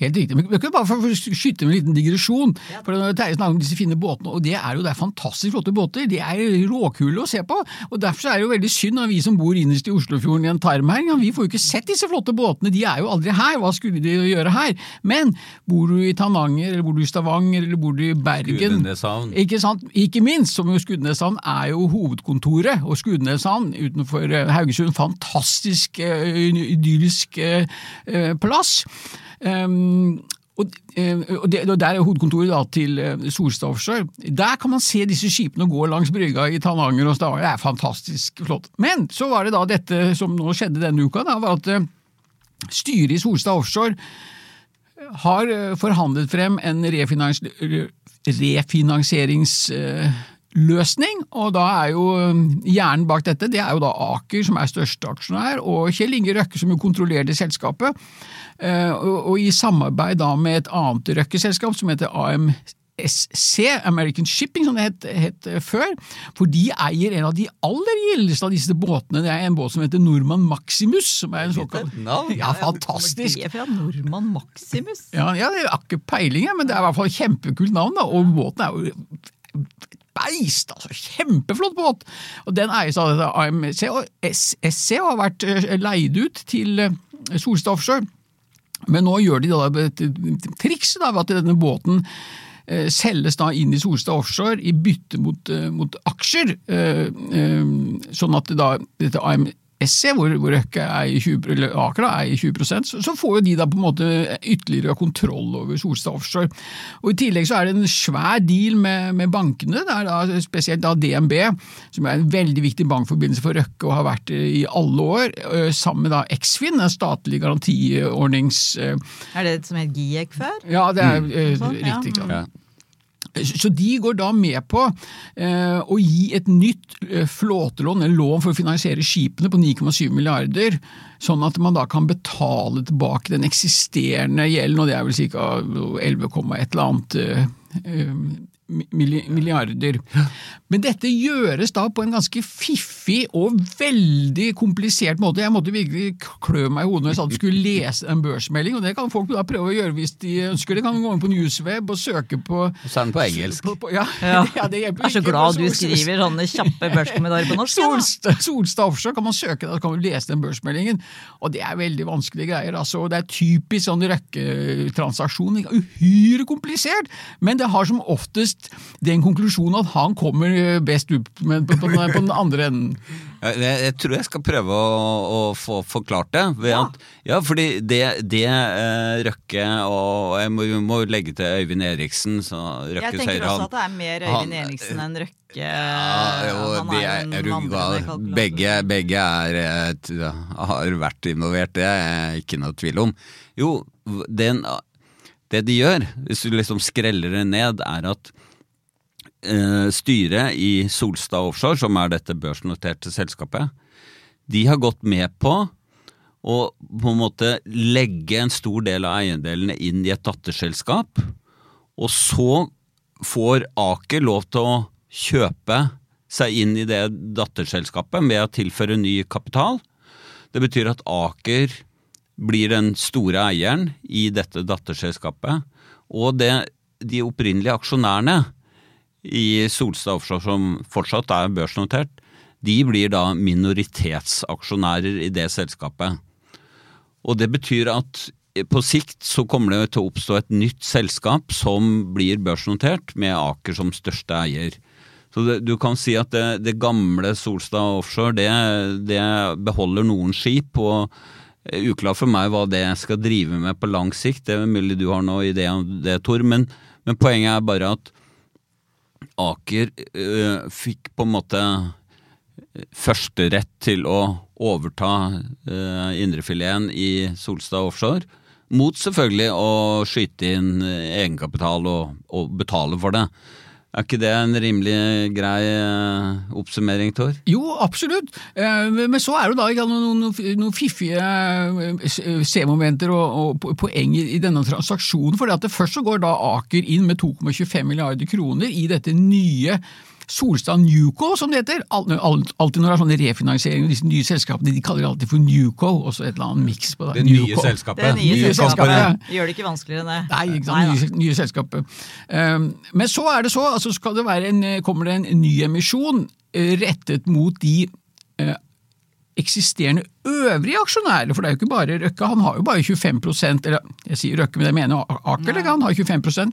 Helt 0.00 0.16
riktig. 0.16 0.36
Men 0.38 0.48
vi 0.50 0.60
kan 0.62 0.72
bare 0.74 0.88
få 0.88 1.12
skyte 1.12 1.66
med 1.66 1.74
en 1.74 1.78
liten 1.78 1.96
digresjon. 1.96 2.54
for 2.84 3.12
Terje 3.12 3.36
snakker 3.36 3.56
om 3.56 3.60
disse 3.60 3.76
fine 3.76 3.96
båtene, 3.98 4.32
og 4.32 4.42
det 4.44 4.56
er 4.58 4.76
jo 4.76 4.82
det 4.82 4.92
er 4.92 4.98
fantastisk 4.98 5.56
flotte 5.56 5.74
båter. 5.74 6.08
De 6.10 6.18
er 6.22 6.42
råkule 6.70 7.22
å 7.22 7.28
se 7.28 7.42
på. 7.46 7.58
og 7.90 8.00
Derfor 8.00 8.30
er 8.30 8.40
det 8.40 8.46
jo 8.46 8.52
veldig 8.52 8.72
synd 8.72 9.02
at 9.02 9.10
vi 9.10 9.20
som 9.22 9.36
bor 9.38 9.56
innerst 9.58 9.88
i 9.88 9.94
Oslofjorden 9.94 10.46
i 10.46 10.52
en 10.52 10.62
tarm 10.62 10.90
her, 10.90 11.02
vi 11.20 11.32
får 11.34 11.46
jo 11.46 11.50
ikke 11.52 11.62
sett 11.62 11.86
disse 11.86 12.08
flotte 12.08 12.34
båtene. 12.34 12.72
De 12.72 12.84
er 12.88 13.02
jo 13.02 13.10
aldri 13.12 13.34
her. 13.36 13.58
Hva 13.62 13.72
skulle 13.74 14.00
de 14.02 14.14
gjøre 14.32 14.52
her? 14.54 14.74
Men 15.02 15.34
bor 15.68 15.90
du 15.90 16.00
i 16.02 16.14
Tananger, 16.16 16.72
eller 16.72 16.84
bor 16.86 16.96
du 16.96 17.02
i 17.04 17.08
Stavanger, 17.08 17.62
eller 17.62 17.80
bor 17.80 17.94
du 17.96 18.04
i 18.08 18.14
Bergen 18.14 18.82
Skudeneshavn. 18.82 19.32
Ikke 19.38 19.60
sant? 19.62 19.84
Ikke 19.94 20.22
minst, 20.24 20.56
som 20.56 20.70
jo 20.72 20.80
Skudeneshavn 20.82 21.38
er 21.44 21.72
jo 21.72 21.86
hovedkontoret, 21.92 22.82
og 22.82 22.98
Skudeneshavn 22.98 23.72
utenfor 23.76 24.26
eh, 24.30 24.52
Haugesund, 24.52 24.94
fantastisk 24.96 26.00
eh, 26.02 26.32
idyllisk 26.76 27.38
eh, 27.38 27.66
plass. 28.40 28.82
Um, 29.42 30.22
og, 30.60 30.68
eh, 31.00 31.16
og, 31.38 31.46
det, 31.48 31.62
og 31.70 31.78
Der 31.80 31.86
er 31.96 32.02
hovedkontoret 32.04 32.50
da, 32.50 32.58
til 32.72 32.98
eh, 33.00 33.30
Solstad 33.32 33.68
Offshore. 33.72 34.04
Der 34.20 34.56
kan 34.60 34.70
man 34.70 34.80
se 34.84 35.06
disse 35.08 35.30
skipene 35.32 35.64
gå 35.68 35.86
langs 35.88 36.10
brygga 36.12 36.44
i 36.52 36.58
Tananger 36.60 37.08
og 37.08 37.16
Stavanger. 37.16 37.46
Det 37.46 37.52
er 37.52 37.56
fantastisk 37.62 38.40
flott. 38.44 38.68
Men 38.78 39.08
så 39.10 39.28
var 39.32 39.44
det 39.44 39.52
da 39.54 39.64
dette 39.68 40.14
som 40.18 40.36
nå 40.36 40.52
skjedde 40.52 40.80
denne 40.82 41.02
uka, 41.08 41.22
da, 41.24 41.38
var 41.40 41.52
at 41.56 41.66
eh, 41.72 41.86
styret 42.68 43.12
i 43.16 43.22
Solstad 43.22 43.54
Offshore 43.62 43.94
har 45.24 45.44
eh, 45.48 45.76
forhandlet 45.80 46.30
frem 46.30 46.58
en 46.62 46.84
refinans 46.92 47.40
refinansieringsløsning, 48.22 51.16
og 51.34 51.48
da 51.56 51.64
er 51.80 51.88
jo 51.96 52.04
hjernen 52.62 53.06
bak 53.08 53.22
dette 53.26 53.50
det 53.50 53.58
er 53.58 53.72
jo 53.74 53.82
da 53.82 53.90
Aker, 54.12 54.42
som 54.46 54.56
er 54.60 54.70
største 54.70 55.10
aksjonær, 55.10 55.58
og 55.58 55.90
Kjell 55.96 56.14
Inge 56.20 56.36
Røkke, 56.36 56.58
som 56.60 56.70
jo 56.70 56.78
kontrollerer 56.78 57.26
det 57.26 57.34
selskapet. 57.40 57.90
Eh, 58.62 58.92
Og, 58.94 59.38
i 59.42 59.50
samarbeid 59.50 60.20
da 60.22 60.34
med 60.38 60.62
et 60.62 60.68
annet 60.70 61.08
Røkke-selskap 61.18 61.74
som 61.74 61.90
heter 61.90 62.12
AMSC, 62.14 63.64
American 63.88 64.26
Shipping, 64.28 64.64
som 64.68 64.76
det 64.78 64.84
het, 64.84 65.06
het 65.18 65.48
eh, 65.50 65.58
før. 65.64 65.96
For 66.38 66.46
de 66.46 66.68
eier 66.76 67.16
en 67.18 67.26
av 67.30 67.34
de 67.34 67.48
aller 67.66 67.98
gildeste 68.12 68.46
av 68.46 68.54
disse 68.54 68.76
båtene. 68.78 69.24
Det 69.24 69.32
er 69.32 69.48
en 69.48 69.56
båt 69.58 69.74
som 69.74 69.82
heter 69.82 69.98
Nordmann 70.02 70.44
Maximus. 70.46 71.08
som 71.24 71.34
er 71.34 71.48
en 71.48 71.56
såkalt... 71.56 71.90
Ja, 72.38 72.52
fantastisk! 72.60 73.40
Det 73.40 73.48
er 73.50 73.54
fra 73.56 73.66
Nordmann 73.66 74.30
Maximus. 74.36 75.08
Ja, 75.16 75.32
ja, 75.38 75.50
det 75.50 75.66
har 75.66 75.82
ikke 75.82 75.98
peiling, 76.14 76.46
men 76.58 76.68
det 76.70 76.76
er 76.76 76.84
i 76.84 76.86
hvert 76.86 77.00
fall 77.00 77.10
et 77.10 77.18
kjempekult 77.18 77.74
navn. 77.74 77.98
da, 77.98 78.06
Og 78.06 78.30
båten 78.38 78.62
er 78.62 78.70
jo 78.70 78.94
beist! 80.12 80.70
altså 80.76 80.92
Kjempeflott 80.92 81.74
båt! 81.76 82.06
Og 82.46 82.54
Den 82.56 82.70
eies 82.78 82.98
av 83.00 83.18
AMC, 83.32 83.82
og 83.90 84.06
SC 84.30 85.00
har 85.02 85.18
vært 85.18 85.42
eh, 85.48 85.72
leid 85.80 86.16
ut 86.20 86.44
til 86.46 86.84
Solstad 87.34 87.74
Offshore. 87.74 88.06
Men 88.90 89.06
nå 89.06 89.18
gjør 89.22 89.42
de 89.42 89.52
da 89.52 89.68
et 89.84 90.02
triks 90.62 90.96
da, 91.00 91.12
ved 91.12 91.24
at 91.24 91.34
denne 91.40 91.54
båten 91.58 92.02
eh, 92.66 92.88
selges 92.92 93.38
da 93.40 93.50
inn 93.54 93.74
i 93.74 93.80
Solstad 93.82 94.22
Offshore 94.22 94.58
i 94.58 94.74
bytte 94.74 95.20
mot, 95.22 95.52
eh, 95.52 95.68
mot 95.74 95.98
aksjer, 96.10 96.56
eh, 96.66 97.06
sånn 98.14 98.38
at 98.38 98.54
da 98.58 98.74
dette 99.02 99.22
AMC, 99.82 100.14
hvor, 100.18 100.34
hvor 100.40 100.54
Røkke 100.56 100.84
er 100.84 101.10
i 101.10 101.18
20, 101.20 101.50
eller 101.54 101.74
Aker 101.84 102.06
da, 102.06 102.12
er 102.22 102.32
i 102.32 102.38
20 102.38 102.68
så, 102.68 103.02
så 103.04 103.14
får 103.18 103.38
jo 103.38 103.44
de 103.48 103.56
da 103.58 103.66
på 103.68 103.78
en 103.78 103.84
måte 103.84 104.08
ytterligere 104.38 104.96
kontroll 104.98 105.56
over 105.60 105.80
Solstad 105.80 106.16
Offshore. 106.16 106.50
Og 107.02 107.12
I 107.12 107.18
tillegg 107.24 107.48
så 107.48 107.58
er 107.58 107.68
det 107.68 107.76
en 107.76 107.90
svær 107.90 108.40
deal 108.44 108.78
med, 108.80 109.12
med 109.18 109.32
bankene, 109.34 109.82
det 109.82 109.96
er 109.96 110.08
da 110.08 110.40
spesielt 110.44 110.84
da 110.84 110.94
DNB, 110.98 111.36
som 111.94 112.08
er 112.08 112.18
en 112.18 112.28
veldig 112.32 112.64
viktig 112.64 112.88
bankforbindelse 112.90 113.44
for 113.44 113.58
Røkke 113.58 113.88
og 113.88 113.96
har 113.98 114.08
vært 114.08 114.26
det 114.32 114.42
i 114.62 114.64
alle 114.68 115.08
år, 115.18 115.36
sammen 115.76 116.06
med 116.06 116.14
da 116.14 116.24
Eksfin, 116.32 116.80
en 116.80 116.92
statlig 116.92 117.42
garantiordnings... 117.42 118.64
Er 118.78 119.46
det 119.46 119.58
det 119.58 119.68
som 119.68 119.78
het 119.80 119.94
GIEK 119.96 120.34
før? 120.36 120.58
Ja, 120.70 120.88
det 120.96 121.04
er 121.06 121.22
mm. 121.22 121.30
Sånn, 121.60 121.78
ja. 121.80 121.98
riktig. 121.98 122.16
Ja. 122.28 122.44
Så 123.32 123.70
de 123.72 123.96
går 124.04 124.18
da 124.18 124.28
med 124.36 124.60
på 124.68 124.82
eh, 125.36 125.78
å 125.80 125.96
gi 126.00 126.32
et 126.36 126.48
nytt 126.50 126.98
eh, 127.08 127.24
flåtelån, 127.28 128.04
eller 128.04 128.18
lån 128.18 128.44
for 128.44 128.52
å 128.52 128.58
finansiere 128.58 129.04
skipene 129.06 129.48
på 129.52 129.60
9,7 129.62 130.12
milliarder, 130.12 130.76
sånn 131.22 131.44
at 131.46 131.56
man 131.62 131.78
da 131.78 131.86
kan 131.88 132.08
betale 132.10 132.84
tilbake 132.84 133.32
den 133.32 133.46
eksisterende 133.48 134.48
gjelden, 134.50 134.82
og 134.82 134.90
det 134.90 134.98
er 134.98 135.08
vel 135.08 135.32
ca. 135.32 135.48
11, 135.62 136.28
et 136.58 136.74
eller 136.74 136.84
annet 136.84 137.18
eh, 137.22 137.46
eh, 137.84 138.16
milliarder. 138.92 139.98
Men 140.72 140.82
dette 140.84 141.10
gjøres 141.10 141.74
da 141.74 141.84
på 141.92 142.04
en 142.04 142.14
ganske 142.14 142.42
fiffig 142.44 143.26
og 143.36 143.58
veldig 143.78 144.52
komplisert 144.58 145.20
måte. 145.22 145.42
Jeg 145.44 145.52
måtte 145.52 145.74
virkelig 145.74 146.14
klø 146.44 146.68
meg 146.72 146.86
i 146.86 146.90
hodet 146.90 147.04
når 147.04 147.12
jeg 147.12 147.18
sa 147.18 147.26
at 147.26 147.34
vi 147.34 147.40
skulle 147.40 147.64
lese 147.64 148.08
en 148.08 148.22
børsmelding, 148.24 148.78
og 148.78 148.86
det 148.86 148.94
kan 148.96 149.12
folk 149.12 149.30
da 149.32 149.44
prøve 149.46 149.72
å 149.72 149.74
gjøre 149.76 149.96
hvis 149.96 150.16
de 150.22 150.38
ønsker 150.52 150.78
det. 150.78 150.84
Kan 150.86 150.98
gå 151.02 151.12
inn 151.14 151.22
på 151.22 151.30
Newsweb 151.30 151.92
og 151.92 152.00
søke 152.00 152.38
på 152.42 152.64
er 152.72 153.12
på 153.14 153.22
engelsk. 153.22 153.66
på, 153.66 153.76
på, 153.84 153.92
ja, 153.94 154.06
Ja. 154.22 154.42
ja, 154.58 154.66
det 154.70 154.82
hjelper 154.82 155.06
Jeg 155.06 155.10
er 155.10 155.16
så 155.18 155.24
glad 155.26 155.58
du 155.60 155.66
skriver 155.72 156.22
sånne 156.24 156.46
kjappe 156.50 156.90
børskommentarer 156.96 157.50
på 157.50 157.58
norsk. 157.58 157.76
Solstad, 157.82 158.40
Solstad 158.44 158.92
Offshore 158.92 159.16
kan 159.16 159.26
man 159.26 159.36
søke, 159.36 159.68
da 159.68 159.78
kan 159.82 159.94
man 159.94 160.04
lese 160.04 160.32
den 160.32 160.42
børsmeldingen. 160.44 161.02
Og 161.42 161.52
det 161.54 161.62
er 161.66 161.78
veldig 161.78 162.08
vanskelige 162.08 162.52
greier. 162.52 162.78
altså. 162.78 163.04
Det 163.12 163.20
er 163.20 163.28
typisk 163.28 163.86
sånn 163.88 164.04
Røkke-transaksjon. 164.12 165.62
Uhyre 165.72 166.46
komplisert, 166.48 167.10
men 167.40 167.60
det 167.60 167.70
har 167.72 167.88
som 167.88 168.02
oftest 168.12 168.61
den 169.02 169.22
konklusjonen 169.24 169.80
at 169.82 169.92
han 169.96 170.14
kommer 170.18 170.80
best 170.84 171.10
ut 171.12 171.26
på, 171.38 171.60
på, 171.66 171.76
på 171.82 172.18
den 172.20 172.32
andre 172.34 172.68
enden. 172.70 172.96
Jeg, 173.42 173.58
jeg 173.58 173.94
tror 173.98 174.12
jeg 174.14 174.26
skal 174.28 174.42
prøve 174.46 174.70
å, 174.70 175.06
å 175.26 175.38
få 175.58 175.80
forklart 175.82 176.30
det. 176.36 176.44
Ved 176.62 176.76
at, 176.78 176.98
ja, 177.26 177.40
fordi 177.42 177.66
det, 177.82 178.02
det 178.30 178.44
uh, 178.46 179.18
Røkke 179.26 179.64
og 179.90 180.36
Jeg 180.38 180.52
må, 180.54 180.66
må 180.86 181.00
legge 181.10 181.34
til 181.34 181.58
Øyvind 181.58 181.82
Eriksen. 181.88 182.38
Så 182.46 182.60
Jeg 182.92 183.02
tenker 183.16 183.32
høyre 183.40 183.50
også 183.50 183.66
at 183.66 183.74
det 183.74 183.82
er 183.82 183.96
mer 183.96 184.26
Han- 184.28 184.36
Øyvind 184.44 184.58
Eriksen 184.60 185.02
enn 185.02 185.18
Røkke. 185.24 185.38
Ja, 185.58 186.46
jo, 186.48 186.60
Han 186.78 186.92
de 186.94 187.00
er 187.02 187.08
er, 187.10 187.26
er 187.40 187.44
du 187.44 187.50
vandrende. 187.50 188.30
Begge, 188.38 188.76
begge 188.88 189.24
er, 189.42 189.58
et, 189.90 190.12
ja, 190.16 190.30
har 190.70 190.94
vært 191.02 191.28
involvert, 191.28 191.74
det 191.76 191.84
er 191.84 192.38
ikke 192.38 192.60
noe 192.62 192.72
tvil 192.78 193.02
om. 193.02 193.12
Jo, 193.58 193.72
den, 194.30 194.62
det 195.52 195.66
de 195.68 195.76
gjør, 195.82 196.06
hvis 196.30 196.46
du 196.46 196.56
liksom 196.56 196.80
skreller 196.80 197.34
det 197.36 197.44
ned, 197.50 197.82
er 197.84 198.08
at 198.14 198.32
eh, 199.46 199.88
styret 199.94 200.56
i 200.56 200.88
Solstad 200.90 201.50
Offshore, 201.50 201.78
som 201.80 201.96
er 202.00 202.12
dette 202.12 202.36
børsnoterte 202.38 203.12
selskapet, 203.14 203.70
de 204.50 204.66
har 204.66 204.80
gått 204.82 205.02
med 205.06 205.32
på 205.42 205.54
å 206.42 206.56
på 206.74 207.12
en 207.12 207.20
måte 207.20 207.54
legge 207.70 208.40
en 208.42 208.50
stor 208.50 208.82
del 208.86 209.06
av 209.06 209.20
eiendelene 209.20 209.76
inn 209.78 210.02
i 210.02 210.10
et 210.14 210.24
datterselskap, 210.26 211.22
og 211.96 212.10
så 212.10 212.66
får 213.22 213.68
Aker 213.78 214.24
lov 214.26 214.48
til 214.50 214.66
å 214.66 214.78
kjøpe 215.12 215.78
seg 216.32 216.56
inn 216.64 216.74
i 216.80 216.86
det 216.88 217.04
datterselskapet 217.36 218.24
med 218.24 218.42
å 218.42 218.50
tilføre 218.50 218.96
ny 218.98 219.20
kapital. 219.30 219.78
Det 220.50 220.62
betyr 220.64 220.90
at 220.90 221.04
Aker 221.06 221.70
blir 222.42 222.72
den 222.72 222.94
store 222.98 223.44
eieren 223.52 223.92
i 224.02 224.26
dette 224.34 224.64
datterselskapet, 224.66 225.62
og 226.12 226.40
det, 226.40 226.50
de 226.98 227.22
opprinnelige 227.24 227.76
aksjonærene 227.76 228.40
i 229.22 229.68
Solstad 229.70 230.18
Offshore, 230.18 230.42
som 230.42 230.68
fortsatt 230.90 231.30
er 231.34 231.52
børsnotert, 231.54 232.10
de 232.62 232.76
blir 232.86 233.10
da 233.10 233.32
minoritetsaksjonærer 233.34 235.18
i 235.26 235.30
det 235.34 235.48
selskapet. 235.50 236.20
Og 237.22 237.38
det 237.38 237.50
betyr 237.54 237.90
at 237.90 238.28
på 238.68 238.82
sikt 238.84 239.22
så 239.24 239.46
kommer 239.48 239.72
det 239.72 239.94
til 239.94 240.02
å 240.02 240.10
oppstå 240.10 240.36
et 240.38 240.50
nytt 240.52 240.82
selskap 240.84 241.54
som 241.56 242.14
blir 242.14 242.42
børsnotert, 242.42 243.14
med 243.16 243.34
Aker 243.34 243.78
som 243.78 243.92
største 243.96 244.36
eier. 244.36 244.76
Så 245.32 245.46
det, 245.46 245.62
du 245.64 245.78
kan 245.80 245.96
si 245.96 246.14
at 246.20 246.30
det, 246.34 246.60
det 246.66 246.76
gamle 246.80 247.32
Solstad 247.38 248.02
Offshore 248.02 248.36
det, 248.36 248.50
det 249.08 249.22
beholder 249.64 250.04
noen 250.04 250.34
skip. 250.36 250.76
og 250.76 251.08
Uklart 251.72 252.18
for 252.18 252.28
meg 252.28 252.50
hva 252.52 252.66
det 252.68 252.84
skal 253.00 253.20
drive 253.22 253.56
med 253.62 253.78
på 253.80 253.88
lang 253.88 254.12
sikt. 254.12 254.44
Det 254.48 254.58
er 254.58 254.68
mulig 254.68 254.98
du 255.00 255.08
har 255.08 255.24
noe 255.24 255.48
idé 255.48 255.70
om 255.72 255.86
det, 256.04 256.20
Tor. 256.26 256.44
Men, 256.44 256.66
men 257.08 257.16
poenget 257.16 257.54
er 257.54 257.64
bare 257.64 257.94
at 257.96 258.12
Aker 259.40 259.90
øh, 260.14 260.68
fikk 260.72 261.12
på 261.16 261.26
en 261.26 261.34
måte 261.36 261.62
førsterett 262.96 263.68
til 263.84 264.06
å 264.08 264.20
overta 264.62 265.12
øh, 265.68 266.12
indrefileten 266.20 266.90
i 266.92 267.32
Solstad 267.38 267.88
Offshore. 267.88 268.28
Mot 268.72 268.96
selvfølgelig 268.96 269.50
å 269.52 269.72
skyte 270.08 270.54
inn 270.56 270.70
egenkapital 270.82 271.84
og, 271.88 272.14
og 272.32 272.54
betale 272.60 272.96
for 273.00 273.12
det. 273.12 273.26
Er 273.92 274.06
ikke 274.06 274.16
det 274.22 274.30
en 274.32 274.56
rimelig 274.56 275.32
grei 275.36 275.66
øh, 275.68 276.36
oppsummering, 276.56 277.10
Tor? 277.12 277.34
Jo, 277.44 277.74
absolutt. 277.84 278.30
Eh, 278.56 278.88
Men 278.88 279.20
så 279.20 279.34
er 279.36 279.52
det 279.52 279.58
da 279.58 279.66
ikke 279.68 279.84
noen, 279.84 280.22
noen, 280.32 280.72
fiffige 280.72 281.20
eh, 281.20 282.06
C-momenter 282.40 283.12
og, 283.12 283.58
og 283.60 283.76
poeng 283.76 284.16
i 284.16 284.40
denne 284.40 284.64
transaksjonen. 284.64 285.36
For 285.36 285.68
først 285.68 285.98
så 285.98 286.04
går 286.06 286.24
da 286.24 286.32
Aker 286.54 286.88
inn 286.88 287.04
med 287.04 287.20
2,25 287.20 287.84
milliarder 287.90 288.30
kroner 288.32 288.72
i 288.72 288.86
dette 288.88 289.12
nye 289.12 289.76
Solstad 290.30 290.80
Newco, 290.82 291.32
som 291.36 291.50
det 291.50 291.62
heter. 291.62 291.82
Alltid 291.90 292.80
når 292.80 292.88
det 292.88 292.92
er 292.94 293.00
sånne 293.02 293.18
refinansieringer, 293.20 293.90
disse 293.90 294.06
nye 294.08 294.24
selskapene, 294.26 294.74
de 294.74 294.82
kaller 294.84 295.04
det 295.04 295.10
alltid 295.10 295.32
for 295.32 295.42
Newco, 295.42 295.92
og 296.06 296.14
så 296.16 296.26
et 296.26 296.34
eller 296.36 296.52
annet 296.52 296.68
miks 296.70 296.94
på 296.98 297.08
det. 297.08 297.20
Det 297.20 297.24
nye 297.28 297.56
selskapet. 297.58 298.04
Det 298.04 298.14
nye 298.20 298.32
Nye 298.32 298.54
selskapet. 298.54 298.92
selskapet. 298.92 299.32
Gjør 299.36 299.48
det 299.48 299.56
ikke 299.56 299.68
vanskeligere 299.68 300.04
enn 300.04 300.12
det. 300.12 300.20
Nei, 300.32 300.44
ikke 300.56 300.70
sant, 300.70 300.92
nye, 300.92 301.22
nye 301.22 301.38
selskapet. 301.38 301.96
Um, 302.32 302.68
men 302.94 303.12
så 303.12 303.26
er 303.34 303.46
det 303.46 303.54
så, 303.54 303.66
altså 303.74 303.92
skal 303.94 304.16
det 304.18 304.26
være 304.28 304.52
en, 304.52 304.62
kommer 304.86 305.10
det 305.10 305.18
en 305.20 305.42
ny 305.42 305.54
emisjon 305.66 306.26
eh, 306.54 306.74
rettet 306.80 307.26
mot 307.30 307.56
de 307.62 307.86
uh, 308.42 308.54
eksisterende 309.38 310.04
øvrige 310.28 310.80
aksjonærer, 310.82 311.32
for 311.34 311.42
det 311.42 311.48
er 311.48 311.54
jo 311.54 311.60
ikke 311.62 311.70
bare 311.72 311.98
Røkke, 312.02 312.26
han 312.26 312.40
har 312.44 312.58
jo 312.58 312.64
bare 312.66 312.84
25% 312.84 313.68
eller 313.70 313.78
jeg 314.10 314.18
sier 314.20 314.42
Røkke, 314.42 314.60
men 314.60 314.68
jeg 314.68 314.76
mener 314.76 315.04
Aker, 315.24 315.62
han 315.64 315.82
har 315.82 315.94
25 315.96 316.52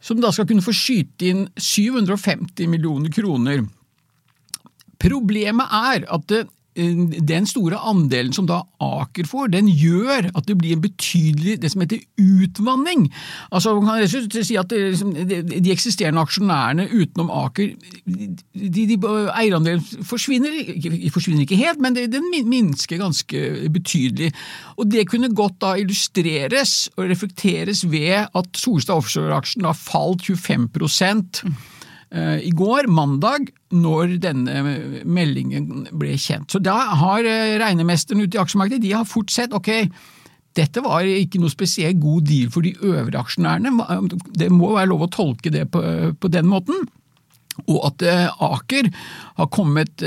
som 0.00 0.20
da 0.22 0.30
skal 0.34 0.46
kunne 0.48 0.64
få 0.64 0.74
skyte 0.76 1.30
inn 1.30 1.46
750 1.56 2.70
millioner 2.70 3.12
kroner. 3.14 3.64
Problemet 4.98 5.74
er 5.74 6.06
at 6.10 6.26
det, 6.30 6.44
den 6.78 7.46
store 7.48 7.78
andelen 7.90 8.34
som 8.36 8.46
da 8.48 8.60
Aker 8.82 9.26
får, 9.26 9.50
den 9.52 9.68
gjør 9.68 10.28
at 10.30 10.46
det 10.46 10.56
blir 10.60 10.76
en 10.76 10.82
betydelig 10.84 11.56
det 11.62 11.72
som 11.72 11.82
heter 11.82 12.02
utvanning. 12.22 13.08
Altså 13.50 13.74
Man 13.74 13.88
kan 13.88 14.00
rett 14.02 14.14
og 14.14 14.28
slett 14.28 14.48
si 14.48 14.58
at 14.60 14.72
liksom, 14.72 15.14
de 15.14 15.72
eksisterende 15.74 16.22
aksjonærene 16.22 16.88
utenom 16.92 17.32
Aker, 17.34 17.72
de, 18.06 18.86
de 18.92 18.98
eierandelen 19.34 19.82
forsvinner, 20.06 20.54
forsvinner 21.14 21.44
ikke 21.44 21.60
helt, 21.60 21.82
men 21.82 21.98
den 21.98 22.30
minsker 22.48 23.00
ganske 23.02 23.70
betydelig. 23.74 24.32
Og 24.78 24.86
Det 24.92 25.08
kunne 25.10 25.34
godt 25.34 25.58
da 25.64 25.74
illustreres 25.80 26.88
og 26.96 27.08
reflekteres 27.10 27.82
ved 27.90 28.28
at 28.28 28.58
Solstad 28.58 29.02
Offshore-aksjen 29.02 29.66
da 29.66 29.74
falt 29.76 30.22
25 30.28 30.70
Eh, 32.08 32.40
i 32.48 32.52
går, 32.56 32.88
mandag, 32.88 33.50
når 33.74 34.18
denne 34.22 34.60
meldingen 35.04 35.88
ble 35.92 36.14
kjent. 36.20 36.50
Så 36.52 36.60
da 36.64 36.76
har 37.02 37.26
eh, 37.28 37.56
regnemesteren 37.60 38.22
ute 38.24 38.38
i 38.38 38.42
aksjemarkedet 38.42 38.84
de 38.84 38.94
har 38.96 39.08
fort 39.08 39.32
sett 39.32 39.54
ok, 39.56 39.72
dette 40.56 40.82
var 40.82 41.06
ikke 41.06 41.40
noe 41.42 41.52
spesielt 41.52 42.00
god 42.02 42.24
deal 42.26 42.48
for 42.50 42.66
de 42.66 42.72
øvrige 42.80 43.20
aksjonærene. 43.20 43.74
Det 44.34 44.48
må 44.50 44.72
være 44.74 44.90
lov 44.90 45.06
å 45.06 45.12
tolke 45.12 45.52
det 45.54 45.68
på, 45.70 45.82
på 46.18 46.30
den 46.32 46.48
måten. 46.50 46.88
Og 47.68 47.78
at 47.90 48.02
eh, 48.06 48.42
Aker 48.46 48.88
har 49.38 49.50
kommet 49.54 50.02